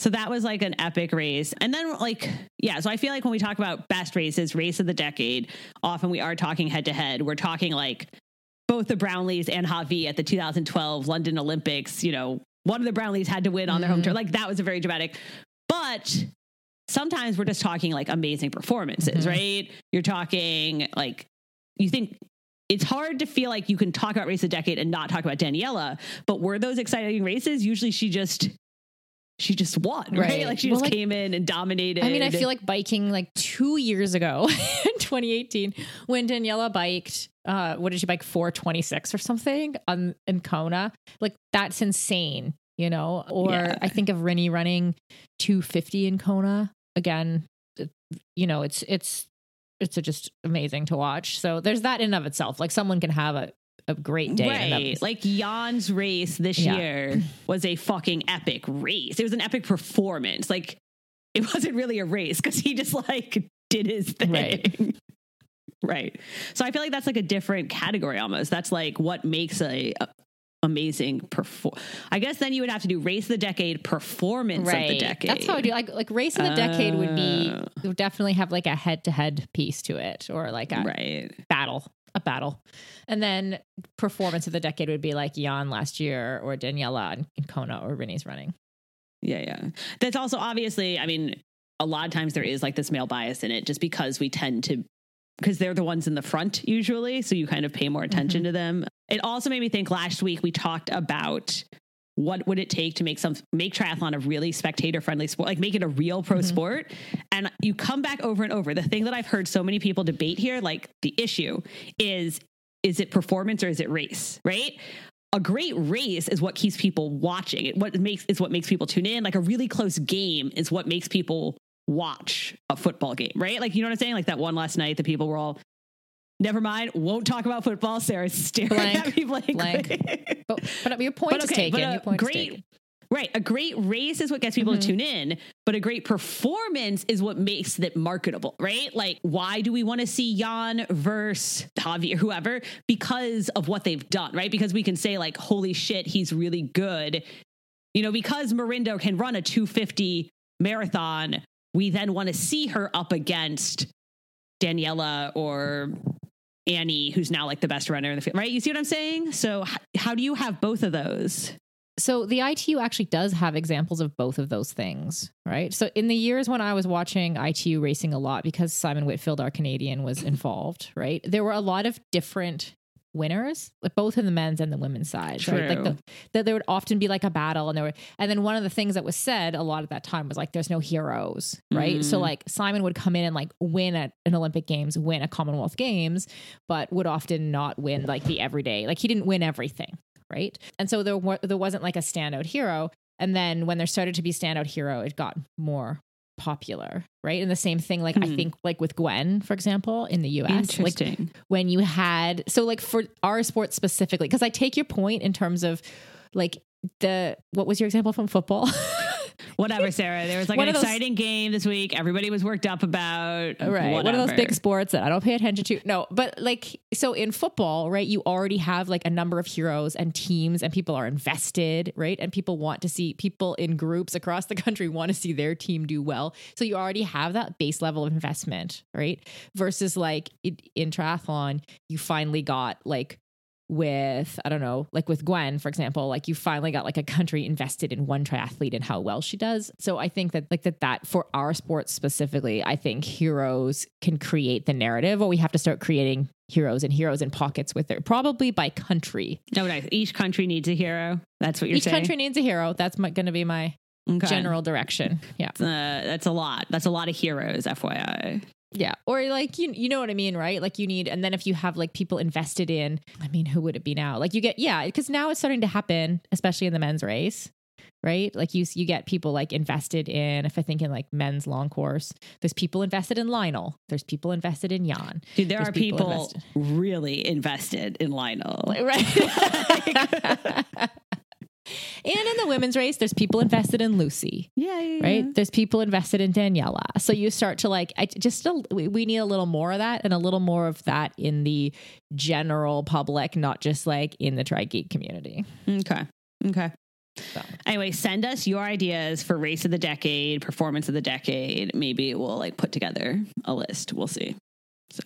So 0.00 0.08
that 0.10 0.30
was 0.30 0.44
like 0.44 0.62
an 0.62 0.80
epic 0.80 1.12
race. 1.12 1.52
And 1.60 1.74
then 1.74 1.92
like, 1.98 2.26
yeah, 2.58 2.80
so 2.80 2.88
I 2.88 2.96
feel 2.96 3.12
like 3.12 3.22
when 3.22 3.32
we 3.32 3.38
talk 3.38 3.58
about 3.58 3.86
best 3.88 4.16
races, 4.16 4.54
race 4.54 4.80
of 4.80 4.86
the 4.86 4.94
decade, 4.94 5.48
often 5.82 6.08
we 6.08 6.20
are 6.20 6.34
talking 6.34 6.68
head 6.68 6.86
to 6.86 6.92
head. 6.94 7.20
We're 7.20 7.34
talking 7.34 7.72
like 7.72 8.06
both 8.66 8.88
the 8.88 8.96
Brownlees 8.96 9.50
and 9.52 9.66
Javi 9.66 10.06
at 10.06 10.16
the 10.16 10.22
2012 10.22 11.06
London 11.06 11.38
Olympics, 11.38 12.02
you 12.02 12.12
know, 12.12 12.40
one 12.64 12.80
of 12.80 12.86
the 12.86 12.98
Brownlees 12.98 13.26
had 13.26 13.44
to 13.44 13.50
win 13.50 13.68
on 13.68 13.82
their 13.82 13.90
home 13.90 14.00
Mhm. 14.00 14.04
turf. 14.04 14.14
Like 14.14 14.32
that 14.32 14.48
was 14.48 14.58
a 14.58 14.62
very 14.62 14.80
dramatic. 14.80 15.18
But 15.68 16.24
sometimes 16.88 17.36
we're 17.36 17.44
just 17.44 17.60
talking 17.60 17.92
like 17.92 18.08
amazing 18.08 18.52
performances, 18.52 19.26
Mhm. 19.26 19.28
right? 19.28 19.70
You're 19.92 20.00
talking 20.00 20.88
like 20.96 21.26
you 21.76 21.90
think 21.90 22.16
it's 22.70 22.84
hard 22.84 23.18
to 23.18 23.26
feel 23.26 23.50
like 23.50 23.68
you 23.68 23.76
can 23.76 23.92
talk 23.92 24.12
about 24.12 24.26
race 24.26 24.42
of 24.42 24.48
the 24.48 24.56
decade 24.56 24.78
and 24.78 24.90
not 24.90 25.10
talk 25.10 25.26
about 25.26 25.36
Daniela, 25.36 26.00
but 26.24 26.40
were 26.40 26.58
those 26.58 26.78
exciting 26.78 27.22
races? 27.22 27.66
Usually 27.66 27.90
she 27.90 28.08
just 28.08 28.48
she 29.40 29.54
just 29.54 29.78
won, 29.78 30.04
right? 30.12 30.28
Right. 30.28 30.46
Like 30.46 30.58
she 30.58 30.68
Well, 30.70 30.76
just 30.80 30.84
like- 30.84 30.92
came 30.92 31.10
in 31.12 31.34
and 31.34 31.46
dominated. 31.46 32.04
I 32.04 32.10
mean, 32.10 32.22
I 32.22 32.30
feel 32.30 32.46
like 32.48 32.64
biking 32.64 33.10
like 33.10 33.32
two 33.34 33.76
years 33.78 34.14
ago 34.14 34.46
in 34.84 34.98
2018 34.98 35.74
when 36.06 36.28
Daniela 36.28 36.72
biked, 36.72 37.28
uh, 37.46 37.76
what 37.76 37.90
did 37.90 38.00
she 38.00 38.06
bike? 38.06 38.22
426 38.22 39.14
or 39.14 39.18
something 39.18 39.74
on 39.88 40.14
in 40.26 40.40
Kona. 40.40 40.92
Like 41.20 41.34
that's 41.52 41.80
insane, 41.82 42.54
you 42.76 42.90
know? 42.90 43.24
Or 43.30 43.50
Yeah. 43.50 43.78
I 43.80 43.88
think 43.88 44.08
of 44.10 44.18
Rinny 44.18 44.50
running 44.50 44.94
250 45.38 46.06
in 46.06 46.18
Kona. 46.18 46.70
Again, 46.96 47.46
you 48.36 48.46
know, 48.46 48.62
it's, 48.62 48.82
it's, 48.88 49.26
it's 49.80 49.96
just 49.96 50.30
amazing 50.44 50.84
to 50.86 50.96
watch. 50.96 51.38
So 51.38 51.60
there's 51.60 51.80
that 51.82 52.00
in 52.02 52.12
of 52.12 52.26
itself. 52.26 52.60
Like 52.60 52.70
someone 52.70 53.00
can 53.00 53.10
have 53.10 53.34
a, 53.36 53.52
a 53.90 54.00
great 54.00 54.34
day. 54.36 54.44
in 54.44 54.50
and 54.50 54.72
of 54.74 54.78
Right. 54.80 55.02
Like 55.02 55.20
Jan's 55.20 55.92
race 55.92 56.36
this 56.38 56.58
Yeah. 56.58 56.76
year 56.76 57.22
was 57.46 57.64
a 57.64 57.76
fucking 57.76 58.24
epic 58.28 58.64
race. 58.66 59.18
It 59.18 59.22
was 59.22 59.32
an 59.32 59.40
epic 59.40 59.64
performance. 59.64 60.48
Like 60.50 60.78
it 61.34 61.42
wasn't 61.54 61.74
really 61.74 61.98
a 61.98 62.04
race 62.04 62.40
because 62.40 62.58
he 62.58 62.74
just 62.74 62.94
like 62.94 63.46
did 63.68 63.86
his 63.86 64.10
thing. 64.12 64.30
Right. 64.32 64.96
right. 65.82 66.20
So 66.54 66.64
I 66.64 66.70
feel 66.70 66.82
like 66.82 66.90
that's 66.92 67.06
like 67.06 67.16
a 67.16 67.22
different 67.22 67.70
category 67.70 68.18
almost. 68.18 68.50
That's 68.50 68.72
like 68.72 68.98
what 68.98 69.24
makes 69.24 69.60
a, 69.60 69.92
a 70.00 70.08
amazing 70.62 71.20
perform. 71.30 71.74
I 72.12 72.18
guess 72.18 72.36
then 72.36 72.52
you 72.52 72.60
would 72.60 72.70
have 72.70 72.82
to 72.82 72.88
do 72.88 73.00
race 73.00 73.24
of 73.24 73.28
the 73.28 73.38
decade, 73.38 73.82
performance 73.82 74.68
of 74.68 74.74
the 74.74 74.98
decade. 74.98 75.30
That's 75.30 75.46
how 75.46 75.54
I 75.56 75.62
do. 75.62 75.70
Like 75.70 75.88
like 75.88 76.10
race 76.10 76.36
of 76.36 76.44
the 76.44 76.54
decade 76.54 76.94
would 76.96 77.16
be 77.16 77.48
Uh. 77.50 77.64
would 77.84 77.96
definitely 77.96 78.34
have 78.34 78.52
like 78.52 78.66
a 78.66 78.74
head 78.76 79.04
to 79.04 79.10
head 79.10 79.48
piece 79.54 79.80
to 79.82 79.96
it, 79.96 80.28
or 80.30 80.50
like 80.50 80.72
a 80.72 80.82
Right. 80.82 81.30
battle, 81.48 81.90
a 82.14 82.20
battle, 82.20 82.60
and 83.08 83.22
then 83.22 83.58
performance 83.96 84.46
of 84.46 84.52
the 84.52 84.60
decade 84.60 84.88
would 84.88 85.00
be 85.00 85.14
like 85.14 85.34
Jan 85.34 85.70
last 85.70 86.00
year, 86.00 86.40
or 86.42 86.56
Daniela 86.56 87.24
and 87.36 87.48
Kona, 87.48 87.80
or 87.82 87.94
Rinny's 87.94 88.26
running. 88.26 88.54
Yeah, 89.22 89.40
yeah. 89.40 89.68
That's 90.00 90.16
also 90.16 90.38
obviously, 90.38 90.98
I 90.98 91.06
mean, 91.06 91.40
a 91.78 91.86
lot 91.86 92.06
of 92.06 92.12
times 92.12 92.34
there 92.34 92.42
is 92.42 92.62
like 92.62 92.74
this 92.74 92.90
male 92.90 93.06
bias 93.06 93.42
in 93.42 93.50
it 93.50 93.66
just 93.66 93.80
because 93.80 94.20
we 94.20 94.30
tend 94.30 94.64
to 94.64 94.84
because 95.38 95.56
they're 95.56 95.74
the 95.74 95.84
ones 95.84 96.06
in 96.06 96.14
the 96.14 96.22
front 96.22 96.68
usually, 96.68 97.22
so 97.22 97.34
you 97.34 97.46
kind 97.46 97.64
of 97.64 97.72
pay 97.72 97.88
more 97.88 98.02
attention 98.02 98.40
mm-hmm. 98.40 98.48
to 98.48 98.52
them. 98.52 98.84
It 99.08 99.24
also 99.24 99.48
made 99.48 99.60
me 99.60 99.70
think 99.70 99.90
last 99.90 100.22
week 100.22 100.42
we 100.42 100.52
talked 100.52 100.90
about 100.92 101.64
what 102.20 102.46
would 102.46 102.58
it 102.58 102.70
take 102.70 102.94
to 102.96 103.04
make 103.04 103.18
some 103.18 103.34
make 103.52 103.74
triathlon 103.74 104.14
a 104.14 104.18
really 104.18 104.52
spectator 104.52 105.00
friendly 105.00 105.26
sport, 105.26 105.48
like 105.48 105.58
make 105.58 105.74
it 105.74 105.82
a 105.82 105.88
real 105.88 106.22
pro 106.22 106.38
mm-hmm. 106.38 106.46
sport. 106.46 106.92
And 107.32 107.50
you 107.62 107.74
come 107.74 108.02
back 108.02 108.22
over 108.22 108.42
and 108.42 108.52
over. 108.52 108.74
The 108.74 108.82
thing 108.82 109.04
that 109.04 109.14
I've 109.14 109.26
heard 109.26 109.48
so 109.48 109.62
many 109.62 109.78
people 109.78 110.04
debate 110.04 110.38
here, 110.38 110.60
like 110.60 110.90
the 111.02 111.14
issue 111.16 111.62
is 111.98 112.40
is 112.82 113.00
it 113.00 113.10
performance 113.10 113.62
or 113.62 113.68
is 113.68 113.80
it 113.80 113.90
race, 113.90 114.40
right? 114.44 114.72
a 115.32 115.40
great 115.40 115.74
race 115.76 116.26
is 116.26 116.42
what 116.42 116.54
keeps 116.54 116.76
people 116.76 117.10
watching. 117.10 117.66
It 117.66 117.76
what 117.76 117.94
makes 117.98 118.24
is 118.26 118.40
what 118.40 118.50
makes 118.50 118.68
people 118.68 118.86
tune 118.86 119.06
in. 119.06 119.22
Like 119.22 119.36
a 119.36 119.40
really 119.40 119.68
close 119.68 119.98
game 119.98 120.50
is 120.56 120.72
what 120.72 120.88
makes 120.88 121.06
people 121.06 121.56
watch 121.86 122.56
a 122.68 122.76
football 122.76 123.14
game, 123.14 123.32
right? 123.36 123.60
Like 123.60 123.74
you 123.74 123.82
know 123.82 123.88
what 123.88 123.92
I'm 123.92 123.98
saying? 123.98 124.14
Like 124.14 124.26
that 124.26 124.38
one 124.38 124.54
last 124.54 124.76
night, 124.76 124.96
the 124.96 125.04
people 125.04 125.28
were 125.28 125.36
all. 125.36 125.58
Never 126.40 126.60
mind. 126.60 126.90
Won't 126.94 127.26
talk 127.26 127.44
about 127.46 127.62
football. 127.64 128.00
Sarah's 128.00 128.32
staring 128.46 128.68
Blank. 128.70 128.98
at 129.08 129.16
me 129.16 129.24
blank. 129.24 129.46
Blank. 129.56 130.44
But, 130.48 130.60
but 130.84 131.00
your 131.00 131.12
point 131.12 131.32
But 131.32 131.44
is 131.44 131.50
okay, 131.52 131.70
taken. 131.70 131.80
but 131.80 131.90
Your 131.92 132.00
point 132.00 132.18
great- 132.18 132.36
is 132.36 132.44
taken. 132.48 132.64
Right. 133.12 133.28
A 133.34 133.40
great 133.40 133.74
race 133.76 134.20
is 134.20 134.30
what 134.30 134.40
gets 134.40 134.54
people 134.54 134.72
Mm-hmm. 134.72 134.80
to 134.82 134.86
tune 134.86 135.00
in, 135.00 135.38
but 135.66 135.74
a 135.74 135.80
great 135.80 136.04
performance 136.04 137.04
is 137.08 137.20
what 137.20 137.36
makes 137.36 137.76
it 137.80 137.96
marketable, 137.96 138.54
right? 138.60 138.94
Like, 138.94 139.18
why 139.22 139.62
do 139.62 139.72
we 139.72 139.82
want 139.82 140.00
to 140.00 140.06
see 140.06 140.36
Jan 140.36 140.86
versus 140.90 141.66
Javier, 141.76 142.14
whoever? 142.14 142.60
Because 142.86 143.48
of 143.50 143.66
what 143.66 143.82
they've 143.82 144.08
done, 144.10 144.32
right? 144.32 144.48
Because 144.48 144.72
we 144.72 144.84
can 144.84 144.94
say, 144.94 145.18
like, 145.18 145.36
holy 145.36 145.72
shit, 145.72 146.06
he's 146.06 146.32
really 146.32 146.62
good. 146.62 147.24
You 147.94 148.02
know, 148.04 148.12
because 148.12 148.52
Mirinda 148.52 149.00
can 149.00 149.16
run 149.16 149.34
a 149.34 149.42
250 149.42 150.30
marathon, 150.60 151.42
we 151.74 151.90
then 151.90 152.14
want 152.14 152.28
to 152.28 152.34
see 152.34 152.68
her 152.68 152.92
up 152.94 153.10
against 153.12 153.86
Daniela 154.62 155.32
or 155.34 155.90
Annie, 156.76 157.10
who's 157.10 157.30
now 157.30 157.46
like 157.46 157.60
the 157.60 157.68
best 157.68 157.90
runner 157.90 158.10
in 158.10 158.16
the 158.16 158.22
field, 158.22 158.36
right? 158.36 158.50
You 158.50 158.60
see 158.60 158.70
what 158.70 158.76
I'm 158.76 158.84
saying? 158.84 159.32
So, 159.32 159.62
h- 159.62 159.76
how 159.96 160.14
do 160.14 160.22
you 160.22 160.34
have 160.34 160.60
both 160.60 160.82
of 160.82 160.92
those? 160.92 161.52
So 161.98 162.24
the 162.24 162.40
ITU 162.40 162.78
actually 162.78 163.04
does 163.06 163.32
have 163.34 163.54
examples 163.56 164.00
of 164.00 164.16
both 164.16 164.38
of 164.38 164.48
those 164.48 164.72
things, 164.72 165.30
right? 165.44 165.72
So 165.74 165.90
in 165.94 166.08
the 166.08 166.14
years 166.14 166.48
when 166.48 166.62
I 166.62 166.72
was 166.72 166.86
watching 166.86 167.36
ITU 167.36 167.80
racing 167.80 168.14
a 168.14 168.18
lot, 168.18 168.42
because 168.42 168.72
Simon 168.72 169.04
Whitfield, 169.04 169.38
our 169.38 169.50
Canadian, 169.50 170.02
was 170.02 170.22
involved, 170.22 170.90
right? 170.96 171.20
There 171.24 171.44
were 171.44 171.52
a 171.52 171.60
lot 171.60 171.84
of 171.84 172.00
different 172.10 172.74
winners, 173.14 173.70
like 173.82 173.94
both 173.94 174.16
in 174.18 174.24
the 174.24 174.30
men's 174.30 174.60
and 174.60 174.72
the 174.72 174.76
women's 174.78 175.10
side. 175.10 175.46
Right? 175.48 175.68
Like 175.68 175.78
True. 175.82 175.84
the, 175.84 175.96
that 176.32 176.44
there 176.44 176.54
would 176.54 176.62
often 176.68 176.98
be 176.98 177.08
like 177.08 177.24
a 177.24 177.30
battle, 177.30 177.68
and 177.68 177.76
there 177.76 177.84
were, 177.84 177.92
and 178.18 178.30
then 178.30 178.42
one 178.42 178.56
of 178.56 178.62
the 178.62 178.70
things 178.70 178.94
that 178.94 179.04
was 179.04 179.16
said 179.16 179.54
a 179.54 179.62
lot 179.62 179.82
at 179.82 179.90
that 179.90 180.04
time 180.04 180.28
was 180.28 180.36
like, 180.36 180.52
"There's 180.52 180.70
no 180.70 180.78
heroes," 180.78 181.60
right? 181.72 182.04
So 182.04 182.18
Mm. 182.18 182.22
like 182.22 182.44
Simon 182.46 182.82
would 182.82 182.94
come 182.94 183.16
in 183.16 183.24
and 183.24 183.34
like 183.34 183.50
win 183.60 183.94
at 183.96 184.12
an 184.26 184.34
Olympic 184.34 184.66
Games, 184.66 184.96
win 184.98 185.22
a 185.22 185.28
Commonwealth 185.28 185.76
Games, 185.76 186.28
but 186.68 186.92
would 186.92 187.06
often 187.06 187.50
not 187.50 187.78
win 187.78 188.04
like 188.06 188.24
the 188.24 188.40
everyday. 188.40 188.86
Like 188.86 188.98
he 188.98 189.08
didn't 189.08 189.26
win 189.26 189.42
everything, 189.42 189.98
right? 190.30 190.56
And 190.78 190.88
so 190.90 191.02
there 191.02 191.16
wa- 191.18 191.38
there 191.42 191.56
wasn't 191.56 191.82
like 191.82 191.96
a 191.96 192.00
standout 192.00 192.46
hero. 192.46 192.90
And 193.18 193.36
then 193.36 193.66
when 193.66 193.76
there 193.76 193.86
started 193.86 194.14
to 194.14 194.22
be 194.22 194.32
standout 194.32 194.66
hero, 194.66 195.00
it 195.00 195.14
got 195.16 195.36
more 195.58 196.00
popular, 196.40 197.04
right? 197.22 197.42
And 197.42 197.50
the 197.50 197.56
same 197.56 197.78
thing, 197.78 198.02
like 198.02 198.16
I 198.16 198.26
Hmm. 198.26 198.36
think, 198.36 198.54
like 198.64 198.80
with 198.80 198.96
Gwen, 198.96 199.40
for 199.42 199.52
example, 199.52 200.06
in 200.06 200.22
the 200.22 200.28
U.S., 200.40 200.78
like 200.78 200.98
Interesting. 201.00 201.30
when 201.48 201.68
you 201.68 201.80
had 201.80 202.42
so 202.48 202.64
like 202.64 202.80
for 202.80 203.04
our 203.22 203.42
sport 203.42 203.74
specifically, 203.74 204.26
because 204.26 204.42
I 204.42 204.48
take 204.48 204.76
your 204.76 204.84
point 204.86 205.22
in 205.22 205.32
terms 205.32 205.62
of 205.62 205.82
like 206.34 206.62
the 207.00 207.36
what 207.52 207.66
was 207.66 207.78
your 207.78 207.86
example 207.86 208.12
from 208.14 208.26
football? 208.26 208.66
Whatever, 209.56 209.90
Sarah. 210.00 210.26
There 210.26 210.38
was 210.38 210.48
like 210.48 210.58
One 210.58 210.68
an 210.68 210.74
those- 210.74 210.82
exciting 210.82 211.14
game 211.14 211.52
this 211.52 211.66
week. 211.66 211.98
Everybody 211.98 212.30
was 212.30 212.42
worked 212.44 212.66
up 212.66 212.82
about. 212.82 213.56
right 213.60 213.92
one 213.92 214.06
of 214.14 214.26
those 214.28 214.36
big 214.36 214.52
sports 214.52 214.92
that 214.92 215.02
i 215.02 215.08
don't 215.08 215.22
pay 215.24 215.34
attention 215.34 215.64
to 215.64 215.80
no 215.84 216.06
but 216.10 216.34
like 216.38 216.80
so 216.92 217.12
in 217.12 217.30
football 217.32 217.90
right 217.90 218.06
you 218.06 218.22
already 218.26 218.56
have 218.58 218.88
like 218.88 219.02
a 219.04 219.10
number 219.10 219.38
of 219.38 219.46
heroes 219.46 219.94
and 219.96 220.14
teams 220.14 220.62
and 220.62 220.72
people 220.72 220.94
are 220.94 221.06
invested 221.06 221.92
right 221.96 222.18
and 222.20 222.32
people 222.32 222.58
want 222.58 222.80
to 222.82 222.88
see 222.88 223.14
people 223.14 223.54
in 223.54 223.76
groups 223.76 224.14
across 224.14 224.46
the 224.46 224.54
country 224.54 224.88
want 225.00 225.08
to 225.10 225.14
see 225.14 225.32
their 225.32 225.54
team 225.54 225.86
do 225.86 226.02
well 226.02 226.34
so 226.56 226.64
you 226.64 226.74
already 226.74 227.02
have 227.02 227.32
that 227.32 227.58
base 227.58 227.80
level 227.82 228.04
of 228.06 228.12
investment 228.12 228.82
right 228.94 229.26
versus 229.54 229.96
like 229.96 230.30
in 230.74 230.90
triathlon 230.90 231.60
you 231.88 231.98
finally 231.98 232.42
got 232.42 232.78
like 232.84 233.18
with 233.70 234.38
I 234.44 234.48
don't 234.48 234.60
know, 234.60 234.86
like 234.92 235.08
with 235.08 235.24
Gwen, 235.24 235.58
for 235.58 235.68
example, 235.68 236.08
like 236.08 236.28
you 236.28 236.34
finally 236.34 236.72
got 236.72 236.84
like 236.84 236.96
a 236.96 237.02
country 237.02 237.46
invested 237.46 237.92
in 237.92 238.06
one 238.06 238.24
triathlete 238.24 238.74
and 238.74 238.84
how 238.84 239.00
well 239.00 239.20
she 239.20 239.36
does. 239.36 239.70
So 239.78 239.96
I 239.98 240.08
think 240.08 240.32
that 240.32 240.50
like 240.50 240.62
that 240.62 240.80
that 240.80 241.06
for 241.06 241.26
our 241.32 241.54
sport 241.54 241.88
specifically, 241.88 242.64
I 242.64 242.76
think 242.76 243.04
heroes 243.04 243.86
can 244.00 244.18
create 244.18 244.66
the 244.66 244.74
narrative, 244.74 245.22
or 245.22 245.28
we 245.28 245.36
have 245.38 245.52
to 245.52 245.58
start 245.58 245.80
creating 245.80 246.28
heroes 246.48 246.82
and 246.82 246.92
heroes 246.92 247.22
in 247.22 247.30
pockets 247.30 247.74
with 247.74 247.90
it, 247.90 248.04
probably 248.04 248.50
by 248.50 248.70
country. 248.70 249.40
No, 249.54 249.66
nice. 249.66 249.86
Each 249.92 250.12
country 250.12 250.46
needs 250.48 250.68
a 250.68 250.74
hero. 250.74 251.20
That's 251.38 251.60
what 251.60 251.70
you're 251.70 251.78
saying. 251.78 251.94
Each 251.94 252.00
country 252.00 252.16
needs 252.16 252.36
a 252.36 252.42
hero. 252.42 252.72
That's 252.72 252.96
going 252.96 253.14
to 253.26 253.32
be 253.32 253.44
my 253.44 253.74
Okay. 254.08 254.26
general 254.26 254.60
direction. 254.62 255.20
Yeah. 255.38 255.50
Uh, 255.60 256.02
that's 256.04 256.26
a 256.26 256.32
lot. 256.32 256.66
That's 256.70 256.86
a 256.86 256.90
lot 256.90 257.08
of 257.08 257.14
heroes, 257.14 257.64
FYI. 257.66 258.42
Yeah. 258.72 258.94
Or 259.06 259.22
like 259.24 259.58
you 259.58 259.72
you 259.72 259.88
know 259.88 260.00
what 260.00 260.10
I 260.10 260.14
mean, 260.14 260.36
right? 260.36 260.62
Like 260.62 260.78
you 260.78 260.86
need 260.86 261.08
and 261.08 261.24
then 261.24 261.34
if 261.34 261.46
you 261.46 261.54
have 261.54 261.76
like 261.76 261.92
people 261.92 262.18
invested 262.18 262.70
in, 262.70 263.00
I 263.20 263.28
mean, 263.28 263.46
who 263.46 263.60
would 263.62 263.76
it 263.76 263.84
be 263.84 263.94
now? 263.94 264.18
Like 264.18 264.34
you 264.34 264.40
get 264.40 264.58
yeah, 264.58 264.84
because 264.84 265.10
now 265.10 265.30
it's 265.30 265.40
starting 265.40 265.60
to 265.62 265.66
happen, 265.66 266.20
especially 266.32 266.66
in 266.66 266.72
the 266.72 266.78
men's 266.78 267.02
race. 267.02 267.50
Right? 268.02 268.34
Like 268.34 268.54
you 268.54 268.64
you 268.74 268.86
get 268.86 269.04
people 269.04 269.32
like 269.32 269.52
invested 269.52 270.08
in 270.08 270.46
if 270.46 270.56
I 270.56 270.62
think 270.62 270.80
in 270.80 270.90
like 270.90 271.12
men's 271.12 271.46
long 271.46 271.68
course, 271.68 272.14
there's 272.40 272.54
people 272.54 272.82
invested 272.82 273.18
in 273.18 273.28
Lionel. 273.28 273.76
There's 273.90 274.04
people 274.04 274.32
invested 274.32 274.72
in 274.72 274.86
Jan. 274.86 275.20
Dude, 275.36 275.50
there 275.50 275.60
are 275.60 275.70
people 275.72 275.98
people, 275.98 276.12
invested. 276.12 276.42
really 276.54 277.26
invested 277.26 277.96
in 278.00 278.10
Lionel. 278.10 278.74
Right. 278.80 279.04
and 282.04 282.14
in 282.14 282.36
the 282.38 282.46
women's 282.46 282.76
race, 282.76 282.96
there's 282.96 283.14
people 283.14 283.40
invested 283.40 283.80
in 283.80 283.98
Lucy. 283.98 284.50
yeah, 284.56 284.80
yeah, 284.80 285.02
right? 285.02 285.34
There's 285.34 285.50
people 285.50 285.80
invested 285.80 286.20
in 286.20 286.32
Daniela. 286.32 286.82
So 286.98 287.12
you 287.12 287.30
start 287.30 287.58
to 287.58 287.68
like, 287.68 287.92
I 287.96 288.06
just, 288.06 288.46
a, 288.46 288.62
we 288.70 288.88
we 288.88 289.06
need 289.06 289.18
a 289.18 289.24
little 289.24 289.46
more 289.46 289.72
of 289.72 289.78
that 289.78 290.02
and 290.04 290.12
a 290.12 290.18
little 290.18 290.40
more 290.40 290.66
of 290.66 290.82
that 290.84 291.12
in 291.16 291.44
the 291.44 291.72
general 292.14 292.82
public, 292.82 293.36
not 293.36 293.60
just 293.60 293.86
like 293.86 294.16
in 294.18 294.36
the 294.36 294.44
tri 294.44 294.64
geek 294.64 294.90
community. 294.90 295.44
Okay. 295.68 296.06
Okay. 296.46 296.72
So. 297.18 297.42
Anyway, 297.66 297.90
send 297.90 298.24
us 298.24 298.46
your 298.46 298.62
ideas 298.62 299.22
for 299.22 299.36
race 299.36 299.64
of 299.64 299.70
the 299.70 299.78
decade, 299.78 300.42
performance 300.42 300.88
of 300.88 300.94
the 300.94 301.00
decade. 301.00 301.74
Maybe 301.74 302.14
we'll 302.14 302.38
like 302.38 302.56
put 302.56 302.72
together 302.72 303.20
a 303.44 303.52
list. 303.52 303.92
We'll 303.92 304.06
see. 304.06 304.36
So, 304.90 305.02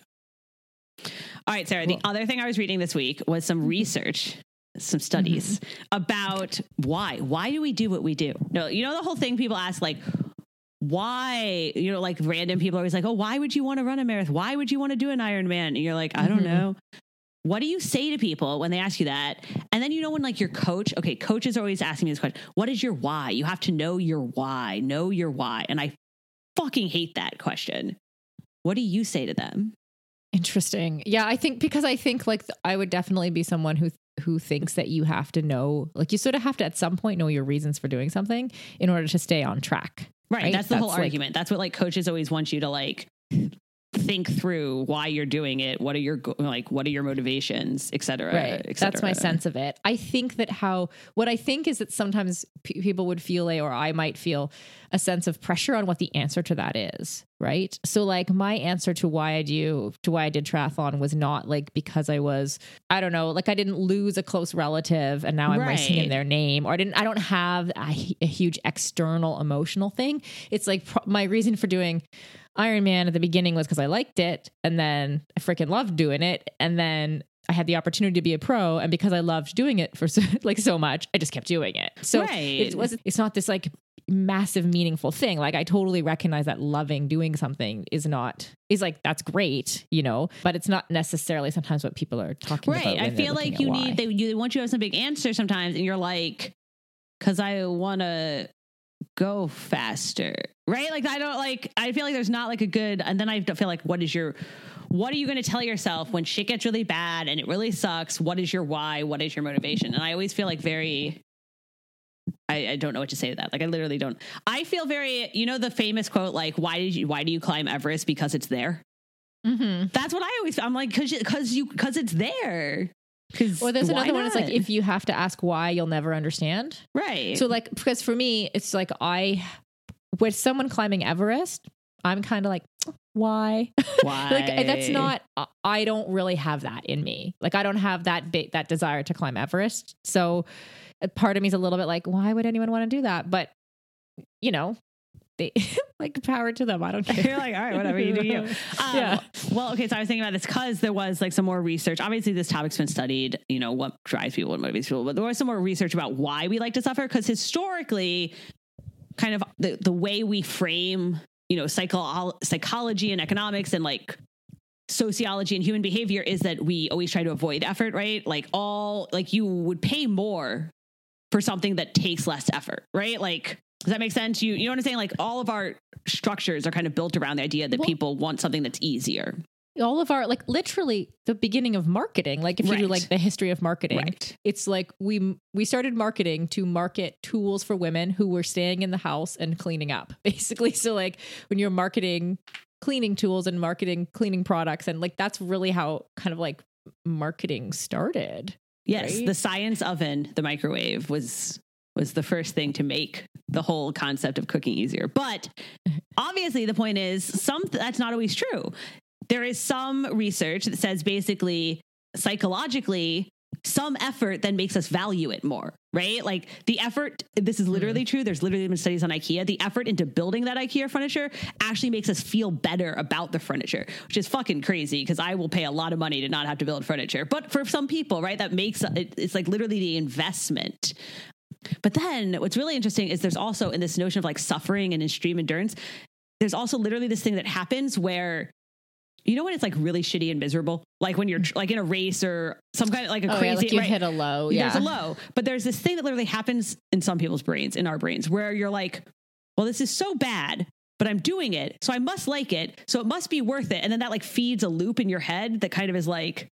all 1.47 1.53
right, 1.53 1.67
Sarah. 1.67 1.85
Cool. 1.85 1.97
The 1.97 2.07
other 2.07 2.25
thing 2.25 2.39
I 2.39 2.45
was 2.45 2.57
reading 2.57 2.79
this 2.79 2.95
week 2.95 3.21
was 3.27 3.43
some 3.43 3.59
mm-hmm. 3.59 3.67
research, 3.67 4.37
some 4.77 4.99
studies 4.99 5.59
about 5.91 6.59
why. 6.77 7.17
Why 7.17 7.51
do 7.51 7.61
we 7.61 7.73
do 7.73 7.89
what 7.89 8.03
we 8.03 8.15
do? 8.15 8.33
No, 8.51 8.67
you 8.67 8.83
know 8.83 8.95
the 8.95 9.03
whole 9.03 9.15
thing 9.15 9.37
people 9.37 9.57
ask 9.57 9.81
like. 9.81 9.97
Why, 10.79 11.71
you 11.75 11.91
know, 11.91 11.99
like 11.99 12.17
random 12.21 12.59
people 12.59 12.77
are 12.77 12.81
always 12.81 12.93
like, 12.93 13.05
oh, 13.05 13.13
why 13.13 13.39
would 13.39 13.55
you 13.55 13.63
want 13.63 13.79
to 13.79 13.83
run 13.83 13.97
a 13.97 14.05
marathon? 14.05 14.35
Why 14.35 14.55
would 14.55 14.71
you 14.71 14.79
want 14.79 14.91
to 14.91 14.95
do 14.95 15.09
an 15.09 15.19
Ironman? 15.19 15.69
And 15.69 15.77
you're 15.77 15.95
like, 15.95 16.11
I 16.15 16.27
don't 16.27 16.41
Mhm. 16.41 16.43
know. 16.43 16.75
What 17.41 17.59
do 17.59 17.65
you 17.65 17.79
say 17.79 18.11
to 18.11 18.17
people 18.19 18.59
when 18.59 18.69
they 18.71 18.77
ask 18.79 18.99
you 18.99 19.05
that? 19.07 19.43
And 19.71 19.81
then 19.81 19.91
you 19.91 20.01
know 20.01 20.11
when 20.11 20.21
like 20.21 20.39
your 20.39 20.49
coach, 20.49 20.93
okay, 20.97 21.15
coaches 21.15 21.57
are 21.57 21.61
always 21.61 21.81
asking 21.81 22.05
me 22.07 22.11
this 22.11 22.19
question. 22.19 22.39
What 22.53 22.69
is 22.69 22.83
your 22.83 22.93
why? 22.93 23.31
You 23.31 23.45
have 23.45 23.59
to 23.61 23.71
know 23.71 23.97
your 23.97 24.19
why. 24.19 24.79
Know 24.79 25.09
your 25.09 25.31
why. 25.31 25.65
And 25.69 25.79
I 25.79 25.93
fucking 26.57 26.89
hate 26.89 27.15
that 27.15 27.39
question. 27.39 27.95
What 28.63 28.75
do 28.75 28.81
you 28.81 29.03
say 29.03 29.25
to 29.25 29.33
them? 29.33 29.73
Interesting. 30.33 31.01
Yeah, 31.05 31.25
I 31.25 31.35
think 31.35 31.59
because 31.59 31.85
I 31.85 31.95
think 31.95 32.27
like 32.27 32.43
I 32.63 32.75
would 32.77 32.89
definitely 32.89 33.29
be 33.29 33.43
someone 33.43 33.75
who 33.75 33.89
who 34.21 34.39
thinks 34.39 34.73
that 34.73 34.87
you 34.87 35.03
have 35.03 35.31
to 35.33 35.41
know, 35.41 35.89
like 35.93 36.11
you 36.11 36.17
sort 36.17 36.35
of 36.35 36.41
have 36.43 36.57
to 36.57 36.65
at 36.65 36.77
some 36.77 36.97
point 36.97 37.19
know 37.19 37.27
your 37.27 37.43
reasons 37.43 37.77
for 37.79 37.87
doing 37.87 38.09
something 38.09 38.51
in 38.79 38.89
order 38.89 39.07
to 39.07 39.19
stay 39.19 39.43
on 39.43 39.61
track. 39.61 40.09
Right. 40.29 40.43
Right? 40.43 40.53
That's 40.53 40.67
the 40.67 40.77
whole 40.77 40.89
like- 40.89 40.99
argument. 40.99 41.33
That's 41.33 41.51
what 41.51 41.59
like 41.59 41.73
coaches 41.73 42.07
always 42.07 42.31
want 42.31 42.51
you 42.51 42.61
to 42.61 42.69
like 42.69 43.07
think 43.95 44.29
through 44.29 44.83
why 44.83 45.07
you're 45.07 45.25
doing 45.25 45.59
it. 45.59 45.81
What 45.81 45.95
are 45.95 45.99
your 45.99 46.19
like 46.37 46.71
what 46.71 46.85
are 46.85 46.89
your 46.89 47.03
motivations, 47.03 47.89
et 47.93 48.03
cetera, 48.03 48.33
right. 48.33 48.65
et 48.65 48.77
that's 48.77 49.01
my 49.01 49.13
sense 49.13 49.45
of 49.45 49.55
it. 49.55 49.79
I 49.83 49.95
think 49.95 50.35
that 50.35 50.49
how 50.49 50.89
what 51.13 51.27
i 51.27 51.35
think 51.35 51.67
is 51.67 51.79
that 51.79 51.91
sometimes 51.91 52.45
p- 52.63 52.81
people 52.81 53.07
would 53.07 53.21
feel 53.21 53.49
a 53.49 53.59
or 53.59 53.71
i 53.71 53.91
might 53.91 54.17
feel 54.17 54.51
a 54.91 54.99
sense 54.99 55.27
of 55.27 55.41
pressure 55.41 55.75
on 55.75 55.85
what 55.85 55.99
the 55.99 56.13
answer 56.15 56.41
to 56.41 56.55
that 56.55 56.75
is 56.75 57.25
right? 57.37 57.77
So 57.83 58.05
like 58.05 58.29
my 58.29 58.53
answer 58.53 58.93
to 58.93 59.09
why 59.09 59.33
i 59.33 59.41
do 59.41 59.91
to 60.03 60.11
why 60.11 60.23
i 60.23 60.29
did 60.29 60.45
triathlon 60.45 60.99
was 60.99 61.13
not 61.13 61.49
like 61.49 61.73
because 61.73 62.09
i 62.09 62.19
was 62.19 62.59
i 62.89 63.01
don't 63.01 63.11
know 63.11 63.31
like 63.31 63.49
i 63.49 63.53
didn't 63.53 63.75
lose 63.75 64.17
a 64.17 64.23
close 64.23 64.53
relative 64.53 65.25
and 65.25 65.35
now 65.35 65.51
i'm 65.51 65.59
racing 65.59 65.97
in 65.97 66.09
their 66.09 66.23
name 66.23 66.65
or 66.65 66.71
i 66.71 66.77
didn't 66.77 66.93
i 66.93 67.03
don't 67.03 67.17
have 67.19 67.69
a, 67.75 68.15
a 68.21 68.25
huge 68.25 68.57
external 68.63 69.39
emotional 69.41 69.89
thing. 69.89 70.21
It's 70.51 70.67
like 70.67 70.85
pro- 70.85 71.03
my 71.05 71.23
reason 71.23 71.55
for 71.55 71.67
doing 71.67 72.01
Ironman 72.57 73.07
at 73.07 73.13
the 73.13 73.19
beginning 73.19 73.55
was 73.55 73.67
because 73.67 73.79
I 73.79 73.87
liked 73.87 74.19
it, 74.19 74.49
and 74.63 74.79
then 74.79 75.23
I 75.37 75.39
freaking 75.41 75.69
loved 75.69 75.95
doing 75.95 76.21
it, 76.21 76.49
and 76.59 76.79
then 76.79 77.23
I 77.49 77.53
had 77.53 77.67
the 77.67 77.75
opportunity 77.75 78.13
to 78.15 78.21
be 78.21 78.33
a 78.33 78.39
pro, 78.39 78.77
and 78.79 78.89
because 78.89 79.13
I 79.13 79.19
loved 79.19 79.55
doing 79.55 79.79
it 79.79 79.97
for 79.97 80.07
so, 80.07 80.21
like 80.43 80.57
so 80.57 80.77
much, 80.77 81.07
I 81.13 81.17
just 81.17 81.31
kept 81.31 81.47
doing 81.47 81.75
it. 81.75 81.91
So 82.01 82.21
Right. 82.21 82.61
it 82.61 82.75
was 82.75 82.95
it's 83.05 83.17
not 83.17 83.33
this 83.33 83.47
like 83.47 83.69
massive 84.07 84.65
meaningful 84.65 85.11
thing. 85.11 85.37
Like 85.39 85.55
I 85.55 85.63
totally 85.63 86.01
recognize 86.01 86.45
that 86.45 86.59
loving 86.61 87.07
doing 87.07 87.35
something 87.35 87.85
is 87.91 88.05
not 88.05 88.49
is 88.69 88.81
like 88.81 89.01
that's 89.03 89.21
great, 89.21 89.85
you 89.91 90.03
know, 90.03 90.29
but 90.43 90.55
it's 90.55 90.69
not 90.69 90.89
necessarily 90.91 91.51
sometimes 91.51 91.83
what 91.83 91.95
people 91.95 92.21
are 92.21 92.33
talking 92.35 92.73
about. 92.73 92.85
Right. 92.85 92.99
I 93.01 93.09
feel 93.09 93.33
like 93.33 93.59
you 93.59 93.69
need 93.71 93.97
they 93.97 94.05
you 94.05 94.37
want 94.37 94.55
you 94.55 94.59
to 94.59 94.63
have 94.63 94.69
some 94.69 94.79
big 94.79 94.95
answer 94.95 95.33
sometimes, 95.33 95.75
and 95.75 95.83
you're 95.83 95.97
like, 95.97 96.53
because 97.19 97.39
I 97.39 97.65
want 97.65 98.01
to 98.01 98.49
go 99.17 99.47
faster, 99.47 100.35
right? 100.67 100.89
Like 100.89 101.05
I 101.05 101.19
don't 101.19 101.37
like. 101.37 101.71
I 101.77 101.91
feel 101.91 102.05
like 102.05 102.13
there's 102.13 102.29
not 102.29 102.47
like 102.47 102.61
a 102.61 102.67
good, 102.67 103.01
and 103.01 103.19
then 103.19 103.29
I 103.29 103.41
feel 103.41 103.67
like, 103.67 103.81
what 103.83 104.01
is 104.01 104.13
your 104.13 104.35
what 104.89 105.11
are 105.13 105.17
you 105.17 105.25
going 105.25 105.41
to 105.41 105.49
tell 105.49 105.61
yourself 105.61 106.11
when 106.11 106.23
shit 106.23 106.47
gets 106.47 106.63
really 106.63 106.83
bad 106.83 107.27
and 107.27 107.39
it 107.39 107.47
really 107.47 107.71
sucks? 107.71 108.21
What 108.21 108.39
is 108.39 108.53
your 108.53 108.63
why? 108.63 109.03
What 109.03 109.21
is 109.21 109.35
your 109.35 109.43
motivation? 109.43 109.93
And 109.93 110.01
I 110.01 110.13
always 110.13 110.31
feel 110.31 110.47
like 110.47 110.59
very 110.59 111.21
I, 112.47 112.69
I, 112.69 112.75
don't 112.75 112.93
know 112.93 112.99
what 112.99 113.09
to 113.09 113.15
say 113.15 113.29
to 113.29 113.35
that. 113.35 113.51
Like 113.51 113.61
I 113.61 113.65
literally 113.65 113.97
don't. 113.97 114.17
I 114.47 114.63
feel 114.63 114.85
very, 114.85 115.29
you 115.33 115.45
know, 115.45 115.57
the 115.57 115.69
famous 115.69 116.09
quote, 116.09 116.33
like, 116.33 116.55
"Why 116.55 116.77
did 116.79 116.95
you? 116.95 117.07
Why 117.07 117.23
do 117.23 117.31
you 117.31 117.39
climb 117.39 117.67
Everest? 117.67 118.07
Because 118.07 118.33
it's 118.33 118.47
there." 118.47 118.81
Mm-hmm. 119.45 119.87
That's 119.93 120.13
what 120.13 120.23
I 120.23 120.29
always. 120.39 120.57
I'm 120.57 120.73
like, 120.73 120.89
because 120.89 121.11
because 121.11 121.53
you 121.53 121.67
because 121.67 121.97
it's 121.97 122.13
there. 122.13 122.91
Because 123.31 123.61
Or 123.61 123.71
there's 123.71 123.89
another 123.89 124.13
one. 124.13 124.25
It's 124.25 124.35
like 124.35 124.49
if 124.49 124.69
you 124.69 124.81
have 124.81 125.05
to 125.07 125.13
ask 125.17 125.41
why, 125.41 125.71
you'll 125.71 125.87
never 125.87 126.13
understand. 126.13 126.79
right. 126.93 127.37
So 127.37 127.47
like 127.47 127.69
because 127.73 128.01
for 128.01 128.15
me, 128.15 128.49
it's 128.53 128.73
like 128.73 128.91
I 129.01 129.43
with 130.19 130.35
someone 130.35 130.69
climbing 130.69 131.03
Everest, 131.03 131.67
I'm 132.03 132.21
kind 132.21 132.45
of 132.45 132.49
like 132.49 132.63
why? 133.13 133.71
why? 134.03 134.29
like 134.29 134.65
that's 134.67 134.89
not 134.89 135.21
I- 135.35 135.47
I 135.63 135.85
don't 135.85 136.09
really 136.09 136.35
have 136.35 136.61
that 136.61 136.85
in 136.85 137.03
me. 137.03 137.35
Like 137.41 137.55
I 137.55 137.63
don't 137.63 137.77
have 137.77 138.03
that 138.05 138.31
big 138.31 138.51
that 138.51 138.67
desire 138.67 139.03
to 139.03 139.13
climb 139.13 139.37
Everest. 139.37 139.95
So 140.03 140.45
part 141.15 141.35
of 141.35 141.41
me 141.41 141.47
is 141.47 141.53
a 141.53 141.57
little 141.57 141.77
bit 141.79 141.85
like 141.87 142.05
why 142.07 142.31
would 142.31 142.45
anyone 142.45 142.71
want 142.71 142.89
to 142.89 142.95
do 142.95 143.01
that? 143.01 143.29
But 143.29 143.49
you 144.41 144.51
know, 144.51 144.77
they 145.37 145.51
like 145.99 146.21
power 146.23 146.51
to 146.51 146.65
them. 146.65 146.83
I 146.83 146.91
don't 146.91 147.03
care. 147.07 147.23
You're 147.23 147.37
like, 147.37 147.55
all 147.55 147.61
right, 147.61 147.75
whatever 147.75 147.99
you 147.99 148.13
do, 148.13 148.25
you. 148.25 148.39
Um, 148.79 148.95
Yeah. 148.95 149.19
Well, 149.51 149.73
okay. 149.73 149.87
So 149.87 149.95
I 149.95 149.99
was 149.99 150.07
thinking 150.07 150.21
about 150.21 150.33
this 150.33 150.45
because 150.45 150.79
there 150.79 150.93
was 150.93 151.21
like 151.21 151.33
some 151.33 151.45
more 151.45 151.61
research. 151.61 151.99
Obviously, 152.01 152.33
this 152.33 152.47
topic's 152.47 152.77
been 152.77 152.87
studied. 152.87 153.39
You 153.49 153.59
know 153.59 153.71
what 153.71 153.95
drives 154.05 154.35
people, 154.35 154.51
what 154.51 154.59
motivates 154.59 154.87
people, 154.87 155.03
but 155.03 155.15
there 155.15 155.23
was 155.23 155.37
some 155.37 155.47
more 155.47 155.59
research 155.59 155.93
about 155.93 156.13
why 156.15 156.47
we 156.47 156.59
like 156.59 156.73
to 156.75 156.81
suffer. 156.81 157.03
Because 157.03 157.27
historically, 157.27 158.33
kind 159.17 159.35
of 159.35 159.43
the 159.59 159.77
the 159.81 159.91
way 159.91 160.23
we 160.23 160.41
frame, 160.41 161.19
you 161.49 161.57
know, 161.57 161.67
psycho- 161.67 162.33
psychology 162.43 163.11
and 163.11 163.21
economics 163.21 163.73
and 163.73 163.83
like 163.83 164.17
sociology 164.87 165.55
and 165.55 165.63
human 165.63 165.81
behavior 165.81 166.21
is 166.21 166.41
that 166.41 166.63
we 166.63 166.89
always 166.89 167.11
try 167.11 167.23
to 167.23 167.31
avoid 167.31 167.63
effort, 167.63 167.93
right? 167.93 168.25
Like 168.27 168.47
all 168.53 169.09
like 169.11 169.33
you 169.33 169.45
would 169.45 169.81
pay 169.81 170.05
more 170.05 170.69
for 171.31 171.41
something 171.41 171.77
that 171.77 171.93
takes 171.95 172.27
less 172.27 172.49
effort, 172.53 172.83
right? 172.93 173.19
Like 173.19 173.57
does 173.85 173.91
that 173.91 173.99
make 173.99 174.11
sense? 174.11 174.41
You 174.43 174.53
you 174.55 174.65
know 174.65 174.71
what 174.71 174.79
I'm 174.79 174.83
saying? 174.83 174.97
Like 174.97 175.13
all 175.19 175.39
of 175.39 175.49
our 175.49 175.75
structures 176.07 176.67
are 176.67 176.71
kind 176.71 176.85
of 176.87 176.93
built 176.93 177.15
around 177.15 177.37
the 177.37 177.43
idea 177.43 177.67
that 177.67 177.79
Well- 177.79 177.87
people 177.87 178.15
want 178.17 178.41
something 178.41 178.63
that's 178.63 178.79
easier. 178.81 179.37
all 179.81 179.99
of 179.99 180.09
our 180.09 180.25
like 180.27 180.41
literally 180.47 181.09
the 181.25 181.35
beginning 181.35 181.75
of 181.75 181.85
marketing 181.85 182.41
like 182.41 182.61
if 182.61 182.65
you 182.65 182.77
do 182.77 182.87
like 182.87 183.09
the 183.09 183.17
history 183.17 183.49
of 183.49 183.61
marketing 183.61 183.97
Right. 183.97 184.37
it's 184.45 184.67
like 184.67 184.89
we 185.01 185.35
we 185.53 185.65
started 185.65 185.93
marketing 185.93 186.47
to 186.55 186.65
market 186.65 187.17
tools 187.21 187.61
for 187.65 187.75
women 187.75 188.09
who 188.09 188.29
were 188.29 188.41
staying 188.43 188.83
in 188.83 188.91
the 188.91 188.97
house 188.97 189.35
and 189.35 189.59
cleaning 189.59 189.91
up 189.91 190.13
basically 190.23 190.71
so 190.71 190.93
like 190.93 191.17
when 191.49 191.59
you're 191.59 191.69
marketing 191.69 192.37
cleaning 192.79 193.15
tools 193.17 193.47
and 193.47 193.59
marketing 193.59 194.07
cleaning 194.13 194.45
products 194.45 194.87
and 194.87 195.01
like 195.01 195.17
that's 195.17 195.41
really 195.41 195.71
how 195.71 196.05
kind 196.15 196.31
of 196.31 196.39
like 196.39 196.63
marketing 197.05 197.73
started 197.73 198.55
Yes, 198.87 199.15
Right? 199.17 199.25
the 199.25 199.33
science 199.33 199.81
oven, 199.81 200.31
the 200.35 200.43
microwave 200.43 201.09
was 201.09 201.59
was 201.95 202.13
the 202.13 202.23
first 202.23 202.55
thing 202.55 202.73
to 202.73 202.83
make 202.83 203.25
the 203.47 203.61
whole 203.61 203.93
concept 203.93 204.37
of 204.37 204.47
cooking 204.47 204.73
easier. 204.77 205.07
But 205.07 205.47
obviously 206.17 206.65
the 206.65 206.73
point 206.73 206.97
is 206.97 207.23
some 207.23 207.63
that's 207.71 207.99
not 207.99 208.13
always 208.13 208.35
true. 208.35 208.71
There 209.29 209.43
is 209.43 209.59
some 209.59 210.05
research 210.13 210.65
that 210.65 210.77
says 210.77 211.03
basically 211.03 211.81
psychologically 212.15 213.29
some 213.65 213.97
effort 213.99 214.41
then 214.41 214.55
makes 214.55 214.75
us 214.75 214.87
value 214.87 215.31
it 215.31 215.43
more, 215.43 215.73
right? 215.93 216.23
Like 216.23 216.47
the 216.65 216.79
effort, 216.79 217.23
this 217.35 217.59
is 217.59 217.67
literally 217.67 218.03
mm. 218.03 218.07
true. 218.07 218.23
There's 218.23 218.43
literally 218.43 218.67
been 218.67 218.77
studies 218.77 219.03
on 219.03 219.09
IKEA. 219.09 219.45
The 219.45 219.59
effort 219.61 219.87
into 219.87 220.05
building 220.05 220.45
that 220.45 220.57
IKEA 220.57 220.89
furniture 220.89 221.31
actually 221.61 221.89
makes 221.89 222.09
us 222.09 222.21
feel 222.21 222.51
better 222.51 222.93
about 222.93 223.31
the 223.31 223.39
furniture, 223.39 223.85
which 224.07 224.17
is 224.17 224.27
fucking 224.27 224.61
crazy 224.61 225.01
because 225.01 225.19
I 225.19 225.35
will 225.35 225.49
pay 225.49 225.65
a 225.65 225.71
lot 225.71 225.93
of 225.93 225.99
money 225.99 226.21
to 226.21 226.29
not 226.29 226.45
have 226.45 226.59
to 226.59 226.65
build 226.65 226.85
furniture. 226.85 227.25
But 227.25 227.51
for 227.51 227.65
some 227.65 227.87
people, 227.87 228.21
right, 228.21 228.37
that 228.37 228.53
makes 228.53 228.83
it, 228.83 229.15
it's 229.17 229.35
like 229.35 229.47
literally 229.47 229.79
the 229.79 229.97
investment. 229.97 230.93
But 231.81 231.93
then 231.93 232.35
what's 232.35 232.57
really 232.57 232.75
interesting 232.75 233.07
is 233.07 233.21
there's 233.21 233.37
also 233.37 233.69
in 233.69 233.79
this 233.79 233.97
notion 233.97 234.19
of 234.19 234.25
like 234.25 234.39
suffering 234.39 234.93
and 234.93 235.01
extreme 235.01 235.39
endurance, 235.39 235.75
there's 236.39 236.53
also 236.53 236.77
literally 236.77 237.07
this 237.07 237.23
thing 237.23 237.35
that 237.35 237.47
happens 237.47 237.97
where 237.97 238.51
you 239.23 239.35
know 239.35 239.43
when 239.43 239.53
it's 239.53 239.63
like 239.63 239.73
really 239.77 240.03
shitty 240.03 240.29
and 240.29 240.39
miserable, 240.39 240.83
like 241.01 241.17
when 241.17 241.27
you're 241.27 241.41
like 241.55 241.71
in 241.71 241.79
a 241.79 241.83
race 241.83 242.23
or 242.23 242.59
some 242.75 242.89
kind 242.89 243.05
of 243.05 243.09
like 243.09 243.23
a 243.23 243.35
oh 243.35 243.39
crazy 243.39 243.47
yeah 243.47 243.55
like 243.55 243.71
you 243.71 243.79
right? 243.79 243.89
hit 243.89 244.01
a 244.03 244.09
low 244.09 244.49
yeah 244.51 244.69
There's 244.69 244.83
a 244.83 244.87
low, 244.87 245.17
but 245.33 245.45
there's 245.45 245.63
this 245.63 245.79
thing 245.79 245.95
that 245.95 246.03
literally 246.05 246.25
happens 246.25 246.77
in 246.91 247.01
some 247.01 247.17
people's 247.17 247.41
brains, 247.41 247.75
in 247.75 247.87
our 247.87 247.97
brains, 247.97 248.29
where 248.29 248.51
you're 248.51 248.69
like, 248.69 249.01
well, 249.57 249.65
this 249.65 249.81
is 249.81 249.89
so 249.89 250.13
bad, 250.13 250.67
but 250.99 251.07
I'm 251.07 251.17
doing 251.19 251.53
it, 251.53 251.77
so 251.81 251.91
I 251.91 251.97
must 251.97 252.27
like 252.27 252.53
it, 252.53 252.79
so 252.87 252.99
it 252.99 253.07
must 253.07 253.31
be 253.31 253.41
worth 253.41 253.71
it. 253.71 253.83
And 253.83 253.91
then 253.91 254.01
that 254.01 254.11
like 254.11 254.23
feeds 254.23 254.63
a 254.63 254.69
loop 254.69 254.99
in 254.99 255.09
your 255.09 255.19
head 255.19 255.61
that 255.61 255.71
kind 255.71 255.89
of 255.89 255.95
is 255.95 256.07
like 256.07 256.47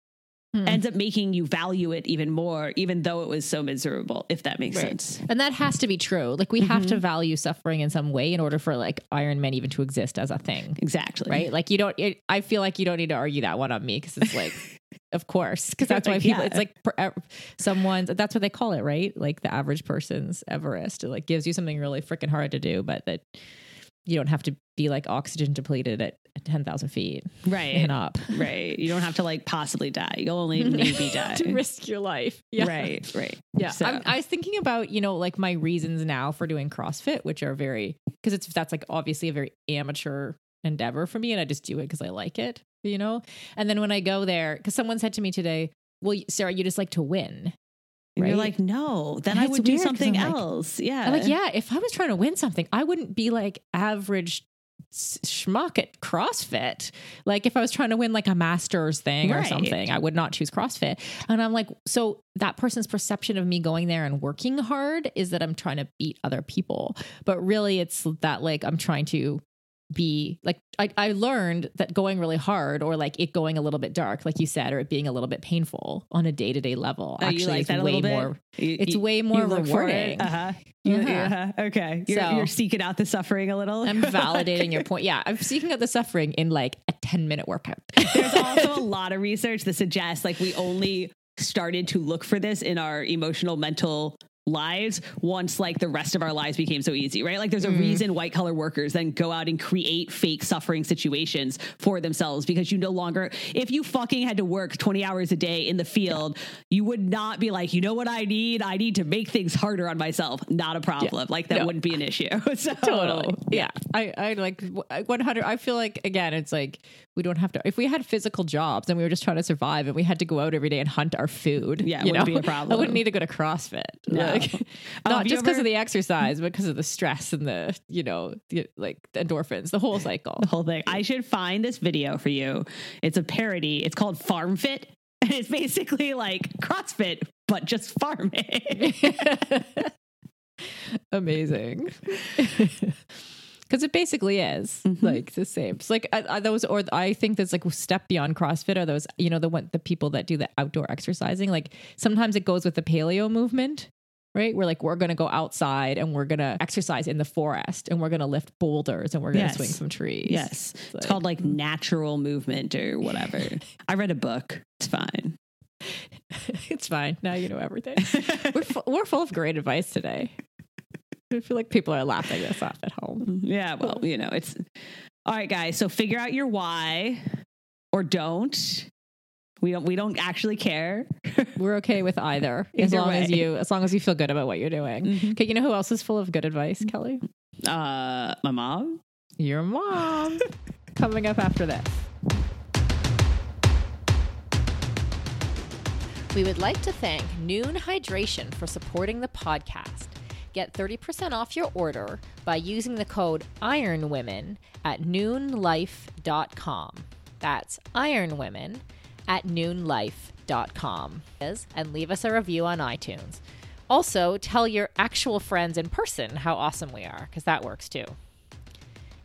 Hmm. 0.56 0.68
ends 0.68 0.86
up 0.86 0.94
making 0.94 1.34
you 1.34 1.48
value 1.48 1.92
it 1.94 2.06
even 2.06 2.30
more, 2.30 2.74
even 2.76 3.02
though 3.02 3.24
it 3.24 3.28
was 3.28 3.44
so 3.44 3.64
miserable. 3.64 4.28
If 4.30 4.44
that 4.44 4.60
makes 4.60 4.76
Right. 4.78 5.02
sense. 5.02 5.20
and 5.28 5.40
that 5.40 5.52
has 5.54 5.80
to 5.80 5.88
be 5.88 5.98
true 5.98 6.36
like 6.38 6.52
we 6.52 6.62
have 6.62 6.84
Mm-hmm. 6.84 6.90
to 6.90 6.98
value 6.98 7.36
suffering 7.36 7.80
in 7.80 7.90
some 7.90 8.12
way 8.12 8.34
in 8.36 8.40
order 8.40 8.60
for 8.60 8.78
like 8.78 9.00
Ironman 9.12 9.54
even 9.54 9.72
to 9.72 9.82
exist 9.82 10.20
as 10.20 10.30
a 10.30 10.38
thing 10.38 10.78
Exactly. 10.80 11.32
right? 11.32 11.52
Like 11.52 11.72
you 11.72 11.80
don't. 11.80 11.96
It, 11.98 12.22
I 12.30 12.42
feel 12.42 12.62
like 12.62 12.78
you 12.78 12.86
don't 12.86 12.98
need 12.98 13.10
to 13.10 13.16
argue 13.16 13.42
that 13.42 13.58
one 13.58 13.72
on 13.72 13.84
me 13.84 14.00
because 14.00 14.16
it's 14.18 14.36
like, 14.36 14.54
of 15.12 15.26
course, 15.26 15.72
because 15.72 15.88
that's 15.88 16.08
why 16.08 16.20
people. 16.20 16.42
yeah. 16.42 16.46
It's 16.46 16.58
like 16.58 16.76
per, 16.84 17.14
someone's. 17.58 18.10
That's 18.14 18.36
what 18.36 18.42
they 18.42 18.50
call 18.52 18.74
it, 18.74 18.82
right? 18.82 19.12
Like 19.18 19.42
the 19.42 19.52
average 19.52 19.86
person's 19.86 20.44
Everest. 20.48 21.04
It 21.04 21.10
like 21.10 21.26
gives 21.26 21.48
you 21.48 21.54
something 21.54 21.80
really 21.80 22.02
freaking 22.02 22.30
hard 22.30 22.52
to 22.52 22.60
do, 22.60 22.84
but 22.84 23.06
that 23.08 23.22
you 24.06 24.16
don't 24.16 24.28
have 24.28 24.44
to 24.44 24.56
be 24.76 24.90
like 24.90 25.08
oxygen 25.08 25.54
depleted 25.54 26.02
at 26.02 26.18
ten 26.46 26.64
thousand 26.64 26.90
feet 26.90 27.24
Right. 27.48 27.76
and 27.76 27.92
up 27.92 28.18
Right. 28.36 28.78
You 28.78 28.88
don't 28.90 29.02
have 29.02 29.16
to 29.16 29.24
like 29.24 29.46
possibly 29.46 29.92
die. 29.92 30.16
You'll 30.18 30.40
only 30.40 30.64
maybe 30.70 31.12
die. 31.14 31.36
to 31.36 31.54
risk 31.54 31.88
your 31.88 32.00
life. 32.00 32.42
Yeah. 32.52 32.66
Right. 32.68 33.10
Right. 33.16 33.38
Yeah, 33.58 33.70
So- 33.70 33.86
I'm, 33.86 34.02
I 34.06 34.16
was 34.18 34.26
thinking 34.26 34.58
about 34.58 34.90
you 34.90 35.00
know 35.02 35.16
like 35.18 35.38
my 35.38 35.52
reasons 35.54 36.04
now 36.06 36.32
for 36.32 36.48
doing 36.48 36.70
CrossFit, 36.70 37.24
which 37.24 37.44
are 37.44 37.54
very 37.54 37.96
because 38.22 38.34
it's 38.34 38.48
that's 38.48 38.72
like 38.72 38.84
obviously 38.90 39.30
a 39.30 39.34
very 39.34 39.52
amateur 39.70 40.34
endeavor 40.64 41.06
for 41.06 41.20
me, 41.20 41.32
and 41.34 41.40
I 41.42 41.46
just 41.46 41.64
do 41.64 41.78
it 41.80 41.84
because 41.84 42.02
I 42.02 42.10
like 42.10 42.40
it, 42.40 42.64
you 42.84 42.98
know. 42.98 43.22
And 43.58 43.70
then 43.70 43.80
when 43.82 43.92
I 43.92 44.00
go 44.00 44.26
there, 44.26 44.56
because 44.58 44.74
someone 44.74 44.98
said 44.98 45.14
to 45.14 45.22
me 45.22 45.30
today, 45.32 45.72
"Well, 46.02 46.18
Sarah, 46.30 46.52
you 46.54 46.64
just 46.64 46.78
like 46.78 46.92
to 46.92 47.02
win." 47.02 47.54
And 48.16 48.28
you're 48.28 48.38
like, 48.38 48.60
no, 48.60 49.20
then 49.24 49.38
And 49.38 49.46
I 49.46 49.48
would 49.48 49.64
do 49.64 49.78
something 49.78 50.16
I'm 50.18 50.32
like- 50.32 50.42
else. 50.42 50.80
yeah. 50.80 51.04
I'm 51.08 51.14
like, 51.14 51.28
yeah, 51.28 51.50
if 51.54 51.72
I 51.74 51.80
was 51.80 51.92
trying 51.92 52.10
to 52.10 52.16
win 52.16 52.36
something, 52.36 52.68
I 52.72 52.84
wouldn't 52.84 53.16
be 53.16 53.30
like 53.32 53.64
average 53.74 54.46
schmuck 54.94 55.80
at 55.80 56.00
CrossFit. 56.02 56.92
Like 57.26 57.48
if 57.48 57.58
I 57.58 57.62
was 57.62 57.72
trying 57.72 57.90
to 57.90 57.98
win 57.98 58.14
like 58.14 58.28
a 58.28 58.36
master's 58.36 59.00
thing 59.02 59.32
or 59.32 59.44
something, 59.44 59.90
I 59.90 59.98
would 59.98 60.14
not 60.14 60.34
choose 60.34 60.52
CrossFit. 60.52 61.00
And 61.28 61.42
I'm 61.42 61.52
like, 61.54 61.68
so 61.88 62.24
that 62.36 62.58
person's 62.58 62.86
perception 62.86 63.38
of 63.38 63.48
me 63.48 63.60
going 63.60 63.88
there 63.88 64.06
and 64.06 64.22
working 64.22 64.60
hard 64.60 65.12
is 65.16 65.32
that 65.32 65.42
I'm 65.42 65.56
trying 65.56 65.78
to 65.78 65.88
beat 65.98 66.20
other 66.24 66.44
people. 66.44 66.96
But 67.26 67.44
really 67.44 67.80
it's 67.80 68.06
that 68.22 68.44
like 68.44 68.64
I'm 68.64 68.78
trying 68.78 69.06
to 69.06 69.42
be 69.92 70.40
like 70.44 70.60
I, 70.80 70.90
I 70.98 71.12
learned 71.12 71.70
that 71.76 71.94
going 71.94 72.20
really 72.20 72.38
hard 72.38 72.82
or 72.82 72.98
like 72.98 73.20
it 73.20 73.32
going 73.32 73.58
a 73.58 73.62
little 73.62 73.80
bit 73.80 73.94
dark, 73.94 74.26
like 74.26 74.40
you 74.40 74.48
said, 74.48 74.74
or 74.74 74.80
it 74.80 74.90
being 74.90 75.08
a 75.08 75.12
little 75.12 75.28
bit 75.28 75.42
painful 75.42 76.06
on 76.12 76.26
a 76.26 76.32
day 76.32 76.52
to 76.54 76.62
day 76.62 76.76
level. 76.76 77.18
Oh, 77.22 77.26
actually 77.26 77.64
like 77.64 77.70
is 77.70 77.84
way 77.84 78.02
more 78.02 78.40
You- 78.58 78.78
it's 78.80 78.94
you- 78.94 79.00
way 79.00 79.22
more 79.22 79.42
it? 79.44 79.48
rewarding. 79.50 80.22
Uh-huh. 80.22 80.54
You- 80.84 80.96
Uh-huh. 80.96 81.12
uh-huh. 81.12 81.52
Okay. 81.66 82.04
You're, 82.08 82.20
So- 82.22 82.36
you're 82.38 82.48
seeking 82.48 82.82
out 82.82 82.98
the 82.98 83.06
suffering 83.06 83.52
a 83.52 83.58
little. 83.58 83.84
I'm 83.84 84.02
validating 84.02 84.72
your 84.72 84.84
point. 84.92 85.04
Yeah, 85.04 85.22
I'm 85.26 85.38
seeking 85.38 85.72
out 85.72 85.80
the 85.80 85.88
suffering 85.88 86.34
in 86.34 86.50
like 86.50 86.78
a 86.88 86.94
10 87.02 87.28
minute 87.28 87.48
workout. 87.48 87.78
There's 88.14 88.34
also 88.34 88.76
a 88.76 88.82
lot 88.84 89.12
of 89.12 89.22
research 89.22 89.64
that 89.66 89.74
suggests 89.76 90.26
like 90.26 90.40
we 90.40 90.54
only 90.56 91.12
started 91.38 91.88
to 91.90 92.00
look 92.00 92.24
for 92.24 92.40
this 92.40 92.62
in 92.62 92.78
our 92.78 93.04
emotional 93.04 93.58
mental 93.58 94.16
lives 94.46 95.02
once 95.22 95.60
like 95.60 95.80
the 95.80 95.88
rest 95.88 96.16
of 96.16 96.22
our 96.22 96.34
lives 96.34 96.58
became 96.58 96.82
so 96.82 96.92
easy 96.92 97.24
right 97.24 97.40
like 97.40 97.52
there's 97.52 97.66
a 97.66 97.70
mm-hmm. 97.70 97.80
reason 97.80 98.14
white 98.14 98.34
collar 98.34 98.54
workers 98.54 98.94
then 98.94 99.12
go 99.12 99.32
out 99.32 99.48
and 99.48 99.60
create 99.60 100.12
fake 100.12 100.44
suffering 100.44 100.84
situations 100.84 101.58
for 101.78 102.00
themselves 102.02 102.46
because 102.46 102.72
you 102.72 102.78
no 102.78 102.90
longer 102.90 103.32
if 103.56 103.72
you 103.72 103.84
fucking 103.84 104.28
had 104.28 104.38
to 104.38 104.46
work 104.46 104.78
20 104.78 105.04
hours 105.04 105.32
a 105.32 105.36
day 105.36 105.68
in 105.68 105.78
the 105.78 105.86
field 105.86 106.38
you 106.70 106.84
would 106.84 107.00
not 107.00 107.40
be 107.40 107.52
like 107.52 107.74
you 107.74 107.82
know 107.82 107.94
what 107.94 108.08
i 108.08 108.24
need 108.26 108.62
i 108.62 108.78
need 108.78 108.96
to 108.96 109.04
make 109.04 109.30
things 109.30 109.54
harder 109.54 109.88
on 109.88 109.98
myself 109.98 110.42
not 110.50 110.76
a 110.76 110.82
problem 110.82 111.26
like 111.30 111.48
that 111.48 111.60
No. 111.60 111.66
wouldn't 111.66 111.84
be 111.84 111.94
an 111.94 112.02
issue 112.02 112.28
so 112.56 112.74
totally. 112.76 113.36
Yeah. 113.50 113.70
I, 113.94 114.14
I 114.18 114.34
like 114.34 114.64
100. 114.64 115.44
I 115.44 115.58
feel 115.58 115.76
like, 115.76 116.00
again, 116.04 116.34
it's 116.34 116.52
like 116.52 116.80
we 117.16 117.24
don't 117.24 117.38
have 117.38 117.52
to, 117.54 117.62
if 117.66 117.78
we 117.78 117.86
had 117.88 118.06
physical 118.06 118.44
jobs 118.44 118.90
and 118.90 118.98
we 118.98 119.04
were 119.04 119.10
just 119.10 119.24
trying 119.24 119.38
to 119.38 119.44
survive 119.44 119.88
and 119.88 119.96
we 119.96 120.04
had 120.04 120.20
to 120.20 120.26
go 120.26 120.40
out 120.40 120.54
every 120.54 120.70
day 120.70 120.80
and 120.80 120.90
hunt 120.90 121.16
our 121.16 121.28
food, 121.28 121.82
Yeah, 121.82 122.00
it 122.00 122.06
wouldn't 122.06 122.28
know, 122.28 122.34
be 122.34 122.40
a 122.40 122.44
problem. 122.44 122.72
I 122.76 122.76
wouldn't 122.76 122.94
need 122.94 123.06
to 123.06 123.12
go 123.12 123.20
to 123.20 123.28
CrossFit. 123.28 123.84
No. 124.08 124.26
Like, 124.26 124.33
Um, 124.42 124.62
not 125.06 125.26
you 125.26 125.30
just 125.30 125.44
because 125.44 125.56
ever- 125.58 125.62
of 125.62 125.66
the 125.66 125.76
exercise, 125.76 126.40
but 126.42 126.52
because 126.52 126.68
of 126.68 126.76
the 126.76 126.84
stress 126.84 127.34
and 127.34 127.48
the, 127.48 127.78
you 127.88 128.04
know, 128.04 128.34
the, 128.50 128.68
like 128.78 128.98
the 129.14 129.24
endorphins, 129.24 129.70
the 129.72 129.80
whole 129.80 130.00
cycle. 130.00 130.38
the 130.42 130.48
whole 130.48 130.64
thing. 130.64 130.84
I 130.88 131.02
should 131.04 131.26
find 131.26 131.64
this 131.64 131.78
video 131.78 132.18
for 132.18 132.30
you. 132.30 132.66
It's 133.02 133.18
a 133.18 133.24
parody. 133.24 133.84
It's 133.86 133.96
called 133.96 134.18
Farm 134.20 134.56
Fit. 134.56 134.88
And 135.24 135.32
it's 135.32 135.48
basically 135.48 136.14
like 136.14 136.42
CrossFit, 136.62 137.22
but 137.48 137.64
just 137.64 137.98
farming. 137.98 138.34
Amazing. 141.14 141.92
because 142.36 143.84
it 143.84 143.92
basically 143.94 144.40
is 144.40 144.82
Mm-hmm. 144.86 145.06
like 145.06 145.32
the 145.34 145.46
same. 145.46 145.76
It's 145.76 145.90
like 145.90 146.08
I, 146.12 146.24
I, 146.30 146.40
those, 146.42 146.66
or 146.66 146.84
I 146.92 147.14
think 147.14 147.38
that's 147.38 147.54
like 147.54 147.64
step 147.72 148.08
beyond 148.10 148.36
CrossFit 148.36 148.78
are 148.78 148.86
those, 148.86 149.08
you 149.18 149.30
know, 149.30 149.40
the 149.40 149.48
one 149.50 149.70
the 149.72 149.80
people 149.80 150.10
that 150.12 150.28
do 150.28 150.36
the 150.38 150.50
outdoor 150.58 150.92
exercising. 150.92 151.50
Like 151.50 151.74
sometimes 151.96 152.36
it 152.36 152.44
goes 152.46 152.66
with 152.66 152.76
the 152.76 152.82
paleo 152.82 153.32
movement, 153.32 153.90
right? 154.36 154.56
We're 154.56 154.66
like 154.66 154.84
we're 154.84 154.96
gonna 154.96 155.16
go 155.16 155.28
outside 155.30 155.98
and 155.98 156.14
we're 156.14 156.26
gonna 156.26 156.58
exercise 156.60 157.08
in 157.08 157.18
the 157.18 157.26
forest 157.26 157.90
and 157.90 158.00
we're 158.02 158.10
gonna 158.10 158.28
lift 158.28 158.52
boulders 158.60 159.14
and 159.14 159.24
we're 159.24 159.32
gonna 159.34 159.46
Yes. 159.46 159.56
swing 159.58 159.70
from 159.70 159.90
trees. 159.90 160.28
Yes. 160.30 160.74
It's 160.76 160.94
like- 160.94 161.06
called 161.08 161.24
like 161.24 161.44
natural 161.44 162.18
movement 162.18 162.76
or 162.76 163.00
whatever. 163.00 163.40
I 163.88 163.94
read 163.96 164.12
a 164.12 164.16
book. 164.16 164.62
It's 164.80 164.88
fine. 164.88 165.38
it's 166.70 166.88
fine. 166.88 167.18
Now 167.22 167.34
you 167.34 167.50
know 167.50 167.58
everything. 167.58 167.96
we're 168.56 168.64
fu- 168.64 168.84
we're 168.88 169.06
full 169.06 169.22
of 169.22 169.34
great 169.34 169.58
advice 169.58 169.92
today. 169.92 170.32
I 171.32 171.40
feel 171.40 171.58
like 171.58 171.70
people 171.70 171.94
are 171.96 172.04
laughing 172.04 172.44
us 172.46 172.62
off 172.62 172.78
at 172.84 172.92
home. 173.02 173.42
Yeah, 173.44 173.74
well, 173.76 174.00
you 174.04 174.18
know, 174.20 174.30
it's 174.32 174.56
all 175.26 175.34
right, 175.36 175.50
guys. 175.50 175.78
So 175.78 175.90
figure 175.90 176.20
out 176.20 176.32
your 176.32 176.46
why 176.48 177.20
or 177.92 178.04
don't. 178.04 178.90
We 179.64 179.72
don't 179.72 179.86
we 179.86 179.96
don't 179.96 180.18
actually 180.18 180.58
care. 180.58 181.08
We're 181.58 181.78
okay 181.78 182.04
with 182.04 182.18
either, 182.18 182.68
as 182.78 182.94
Either 182.94 183.02
long 183.02 183.14
as 183.14 183.32
you 183.32 183.56
as 183.56 183.72
long 183.72 183.86
as 183.86 183.94
you 183.94 184.02
feel 184.02 184.14
good 184.14 184.30
about 184.30 184.46
what 184.46 184.60
you're 184.60 184.70
doing. 184.70 185.22
Okay, 185.32 185.46
you 185.46 185.54
know 185.54 185.62
who 185.62 185.72
else 185.72 185.90
is 185.90 186.04
full 186.04 186.18
of 186.18 186.34
good 186.34 186.44
advice, 186.44 186.84
Kelly? 186.84 187.22
Uh 187.66 188.36
my 188.44 188.52
mom. 188.52 189.00
Your 189.38 189.64
mom. 189.64 190.38
Coming 190.96 191.28
up 191.28 191.40
after 191.40 191.66
this. 191.66 191.82
We 196.36 196.44
would 196.44 196.58
like 196.58 196.82
to 196.82 196.92
thank 196.92 197.24
Nuun 197.46 197.78
Hydration 197.78 198.54
for 198.56 198.68
supporting 198.68 199.22
the 199.22 199.30
podcast. 199.30 200.08
Get 200.52 200.74
30% 200.74 201.32
off 201.32 201.56
your 201.56 201.72
order 201.74 202.20
by 202.44 202.58
using 202.58 202.96
the 202.96 203.06
code 203.06 203.46
IRONWOMEN 203.62 204.58
at 204.84 205.04
nuunlife.com. 205.04 206.96
That's 207.40 207.80
IRONWOMEN 207.96 208.82
at 209.28 209.48
nuunlife.com. 209.48 211.22
And 211.76 211.94
leave 211.94 212.12
us 212.12 212.26
a 212.26 212.34
review 212.34 212.66
on 212.66 212.80
iTunes. 212.80 213.40
Also, 213.90 214.38
tell 214.38 214.68
your 214.68 214.90
actual 214.98 215.40
friends 215.40 215.78
in 215.78 215.90
person 215.90 216.38
how 216.38 216.56
awesome 216.56 216.92
we 216.92 217.04
are, 217.04 217.28
because 217.30 217.44
that 217.44 217.64
works 217.64 217.90
too. 217.90 218.06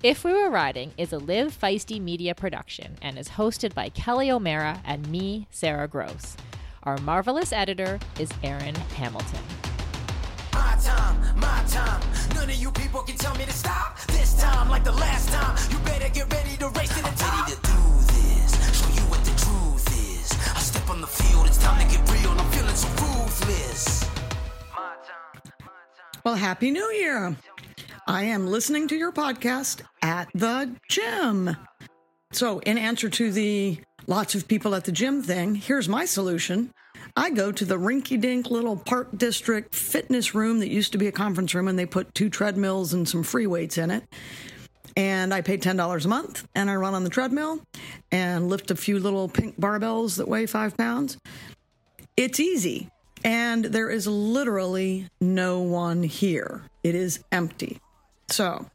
If 0.02 0.24
We 0.24 0.32
Were 0.32 0.50
Riding 0.50 0.92
is 0.96 1.12
a 1.12 1.18
Live 1.18 1.58
Feisty 1.58 2.00
media 2.00 2.34
production 2.34 2.98
and 3.02 3.18
is 3.18 3.30
hosted 3.30 3.74
by 3.74 3.88
Kelly 3.88 4.30
O'Mara 4.30 4.80
and 4.84 5.08
me, 5.08 5.48
Sarah 5.50 5.88
Gross. 5.88 6.36
Our 6.84 6.98
marvelous 6.98 7.52
editor 7.52 7.98
is 8.18 8.30
Aaron 8.44 8.74
Hamilton. 8.74 9.40
My 10.52 10.78
time, 10.80 11.40
my 11.40 11.64
time. 11.68 12.00
None 12.34 12.50
of 12.50 12.56
you 12.56 12.70
people 12.70 13.02
can 13.02 13.16
tell 13.16 13.34
me 13.36 13.44
to 13.44 13.52
stop. 13.52 13.98
This 14.06 14.40
time, 14.40 14.68
like 14.68 14.84
the 14.84 14.92
last 14.92 15.28
time, 15.30 15.56
you 15.70 15.78
better 15.84 16.08
get 16.10 16.32
ready 16.32 16.56
to 16.58 16.68
race 16.68 16.94
the 16.94 17.02
top. 17.16 17.77
On 20.90 21.02
the 21.02 21.06
field, 21.06 21.46
it's 21.46 21.58
time 21.58 21.78
to 21.86 21.96
get 21.96 22.10
real. 22.10 22.30
I'm 22.30 22.50
feeling 22.50 22.74
so 22.74 22.88
ruthless. 22.88 24.08
Well, 26.24 26.34
Happy 26.34 26.70
New 26.70 26.90
Year. 26.92 27.36
I 28.06 28.22
am 28.22 28.46
listening 28.46 28.88
to 28.88 28.96
your 28.96 29.12
podcast 29.12 29.82
at 30.00 30.28
the 30.34 30.74
gym. 30.88 31.54
So, 32.32 32.60
in 32.60 32.78
answer 32.78 33.10
to 33.10 33.30
the 33.30 33.78
lots 34.06 34.34
of 34.34 34.48
people 34.48 34.74
at 34.74 34.84
the 34.84 34.92
gym 34.92 35.20
thing, 35.22 35.56
here's 35.56 35.90
my 35.90 36.06
solution. 36.06 36.70
I 37.14 37.30
go 37.30 37.52
to 37.52 37.66
the 37.66 37.76
rinky 37.76 38.18
dink 38.18 38.50
little 38.50 38.76
park 38.76 39.10
district 39.14 39.74
fitness 39.74 40.34
room 40.34 40.60
that 40.60 40.70
used 40.70 40.92
to 40.92 40.98
be 40.98 41.06
a 41.06 41.12
conference 41.12 41.54
room, 41.54 41.68
and 41.68 41.78
they 41.78 41.84
put 41.84 42.14
two 42.14 42.30
treadmills 42.30 42.94
and 42.94 43.06
some 43.06 43.22
free 43.22 43.46
weights 43.46 43.76
in 43.76 43.90
it. 43.90 44.04
And 44.96 45.32
I 45.32 45.40
pay 45.40 45.58
$10 45.58 46.04
a 46.04 46.08
month, 46.08 46.46
and 46.54 46.70
I 46.70 46.76
run 46.76 46.94
on 46.94 47.04
the 47.04 47.10
treadmill 47.10 47.60
and 48.10 48.48
lift 48.48 48.70
a 48.70 48.76
few 48.76 48.98
little 48.98 49.28
pink 49.28 49.60
barbells 49.60 50.16
that 50.16 50.28
weigh 50.28 50.46
five 50.46 50.76
pounds. 50.76 51.18
It's 52.16 52.40
easy. 52.40 52.88
And 53.24 53.64
there 53.64 53.90
is 53.90 54.06
literally 54.06 55.08
no 55.20 55.60
one 55.60 56.02
here. 56.02 56.62
It 56.82 56.94
is 56.94 57.24
empty. 57.32 57.80
So 58.28 58.66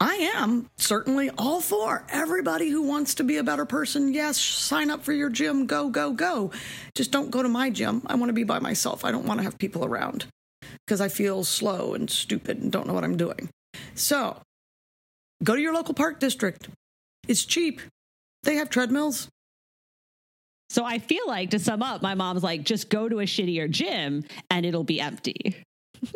I 0.00 0.30
am 0.34 0.68
certainly 0.76 1.30
all 1.38 1.60
for 1.60 2.04
everybody 2.10 2.68
who 2.68 2.82
wants 2.82 3.14
to 3.16 3.24
be 3.24 3.36
a 3.38 3.44
better 3.44 3.64
person. 3.64 4.12
Yes, 4.12 4.38
sign 4.38 4.90
up 4.90 5.04
for 5.04 5.12
your 5.12 5.30
gym. 5.30 5.66
Go, 5.66 5.88
go, 5.88 6.12
go. 6.12 6.50
Just 6.94 7.10
don't 7.10 7.30
go 7.30 7.42
to 7.42 7.48
my 7.48 7.70
gym. 7.70 8.02
I 8.06 8.16
want 8.16 8.28
to 8.28 8.34
be 8.34 8.44
by 8.44 8.58
myself. 8.58 9.04
I 9.04 9.10
don't 9.10 9.26
want 9.26 9.38
to 9.38 9.44
have 9.44 9.58
people 9.58 9.84
around 9.84 10.26
because 10.86 11.00
I 11.00 11.08
feel 11.08 11.44
slow 11.44 11.94
and 11.94 12.10
stupid 12.10 12.58
and 12.58 12.70
don't 12.70 12.86
know 12.86 12.94
what 12.94 13.04
I'm 13.04 13.16
doing. 13.16 13.48
So 13.94 14.40
go 15.42 15.54
to 15.54 15.60
your 15.60 15.74
local 15.74 15.94
park 15.94 16.20
district. 16.20 16.68
It's 17.28 17.44
cheap. 17.44 17.80
They 18.42 18.56
have 18.56 18.70
treadmills. 18.70 19.28
So 20.70 20.84
I 20.84 20.98
feel 20.98 21.26
like 21.26 21.50
to 21.50 21.58
sum 21.58 21.82
up, 21.82 22.00
my 22.00 22.14
mom's 22.14 22.44
like, 22.44 22.62
just 22.62 22.90
go 22.90 23.08
to 23.08 23.18
a 23.18 23.24
shittier 23.24 23.68
gym 23.68 24.24
and 24.50 24.64
it'll 24.64 24.84
be 24.84 25.00
empty. 25.00 25.56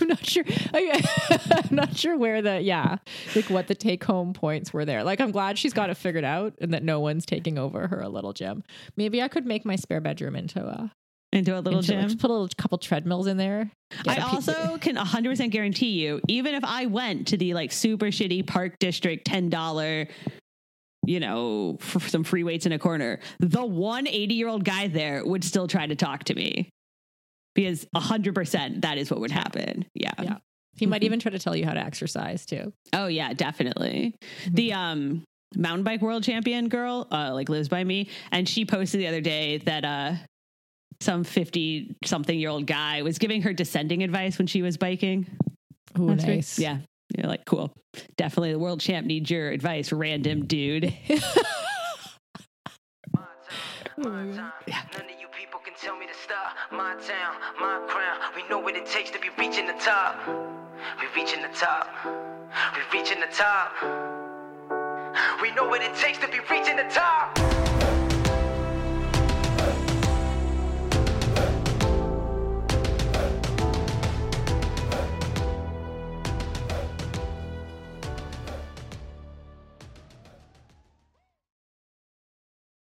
I'm 0.00 0.08
not 0.08 0.26
sure. 0.26 0.44
I, 0.72 1.02
I'm 1.52 1.74
not 1.74 1.96
sure 1.96 2.16
where 2.16 2.42
the 2.42 2.60
yeah, 2.60 2.96
like 3.34 3.50
what 3.50 3.68
the 3.68 3.74
take 3.74 4.04
home 4.04 4.32
points 4.32 4.72
were 4.72 4.84
there. 4.84 5.04
Like 5.04 5.20
I'm 5.20 5.30
glad 5.30 5.58
she's 5.58 5.72
got 5.72 5.90
it 5.90 5.96
figured 5.96 6.24
out 6.24 6.54
and 6.60 6.74
that 6.74 6.82
no 6.82 7.00
one's 7.00 7.24
taking 7.24 7.58
over 7.58 7.86
her 7.88 8.06
little 8.08 8.32
gym. 8.32 8.64
Maybe 8.96 9.22
I 9.22 9.28
could 9.28 9.46
make 9.46 9.64
my 9.64 9.76
spare 9.76 10.00
bedroom 10.00 10.36
into 10.36 10.60
a 10.64 10.92
Into 11.34 11.58
a 11.58 11.60
little 11.60 11.80
into, 11.80 11.92
gym. 11.92 12.02
Just 12.02 12.20
put 12.20 12.30
a 12.30 12.32
little 12.32 12.48
couple 12.56 12.78
treadmills 12.78 13.26
in 13.26 13.36
there. 13.36 13.68
I 14.06 14.12
I 14.12 14.14
a 14.14 14.16
pe- 14.16 14.22
also 14.22 14.78
can 14.78 14.94
100% 14.94 15.50
guarantee 15.50 16.00
you, 16.00 16.20
even 16.28 16.54
if 16.54 16.64
I 16.64 16.86
went 16.86 17.28
to 17.28 17.36
the 17.36 17.54
like 17.54 17.72
super 17.72 18.06
shitty 18.06 18.46
park 18.46 18.78
district 18.78 19.28
$10, 19.28 20.08
you 21.06 21.20
know, 21.20 21.76
for 21.80 21.98
some 22.00 22.22
free 22.22 22.44
weights 22.44 22.66
in 22.66 22.72
a 22.72 22.78
corner, 22.78 23.18
the 23.40 23.64
one 23.66 24.06
80 24.06 24.34
year 24.34 24.46
old 24.46 24.64
guy 24.64 24.86
there 24.86 25.24
would 25.26 25.42
still 25.42 25.66
try 25.66 25.86
to 25.86 25.96
talk 25.96 26.22
to 26.24 26.34
me 26.34 26.70
because 27.56 27.84
100% 27.96 28.82
that 28.82 28.96
is 28.96 29.10
what 29.10 29.18
would 29.18 29.32
happen. 29.32 29.86
Yeah. 29.94 30.12
Yeah. 30.22 30.36
he 30.76 30.86
might 30.86 31.02
even 31.02 31.18
try 31.18 31.32
to 31.32 31.38
tell 31.40 31.56
you 31.56 31.64
how 31.64 31.74
to 31.74 31.80
exercise 31.80 32.46
too. 32.46 32.72
Oh, 32.92 33.08
yeah, 33.08 33.32
definitely. 33.32 34.14
The, 34.50 34.72
um, 34.72 35.24
mountain 35.56 35.84
bike 35.84 36.00
world 36.02 36.24
champion 36.24 36.68
girl 36.68 37.06
uh 37.12 37.30
like 37.32 37.48
lives 37.48 37.68
by 37.68 37.84
me 37.84 38.08
and 38.32 38.48
she 38.48 38.64
posted 38.64 39.00
the 39.00 39.06
other 39.06 39.20
day 39.20 39.58
that 39.58 39.84
uh 39.84 40.12
some 41.04 41.22
50 41.22 41.96
something 42.04 42.38
year 42.38 42.50
old 42.50 42.66
guy 42.66 43.02
was 43.02 43.18
giving 43.18 43.42
her 43.42 43.52
descending 43.52 44.02
advice 44.02 44.38
when 44.38 44.46
she 44.46 44.62
was 44.62 44.76
biking 44.76 45.26
Ooh, 45.98 46.08
That's 46.08 46.24
right. 46.24 46.36
nice. 46.36 46.58
Yeah. 46.58 46.78
You're 47.16 47.28
like, 47.28 47.44
cool. 47.44 47.72
Definitely 48.16 48.52
the 48.52 48.58
world 48.58 48.80
champ 48.80 49.06
needs 49.06 49.30
your 49.30 49.50
advice, 49.50 49.92
random 49.92 50.46
dude. 50.46 50.92
None 53.96 54.40
of 54.40 55.20
you 55.20 55.28
people 55.38 55.60
can 55.64 55.74
tell 55.80 55.96
me 55.96 56.06
to 56.06 56.14
stop. 56.14 56.56
My 56.72 56.94
town, 57.06 57.36
my 57.60 57.80
crown. 57.86 58.18
We 58.34 58.48
know 58.48 58.58
what 58.58 58.74
it 58.74 58.86
takes 58.86 59.10
to 59.12 59.20
be 59.20 59.28
reaching 59.38 59.66
the 59.66 59.74
top. 59.74 60.16
We 61.00 61.06
reaching 61.14 61.42
the 61.42 61.48
top. 61.54 61.88
We 62.74 62.98
reaching 62.98 63.20
the 63.20 63.28
top. 63.32 63.72
We 65.40 65.52
know 65.52 65.68
what 65.68 65.82
it 65.82 65.94
takes 65.94 66.18
to 66.18 66.28
be 66.28 66.40
reaching 66.50 66.76
the 66.76 66.88
top. 66.90 67.38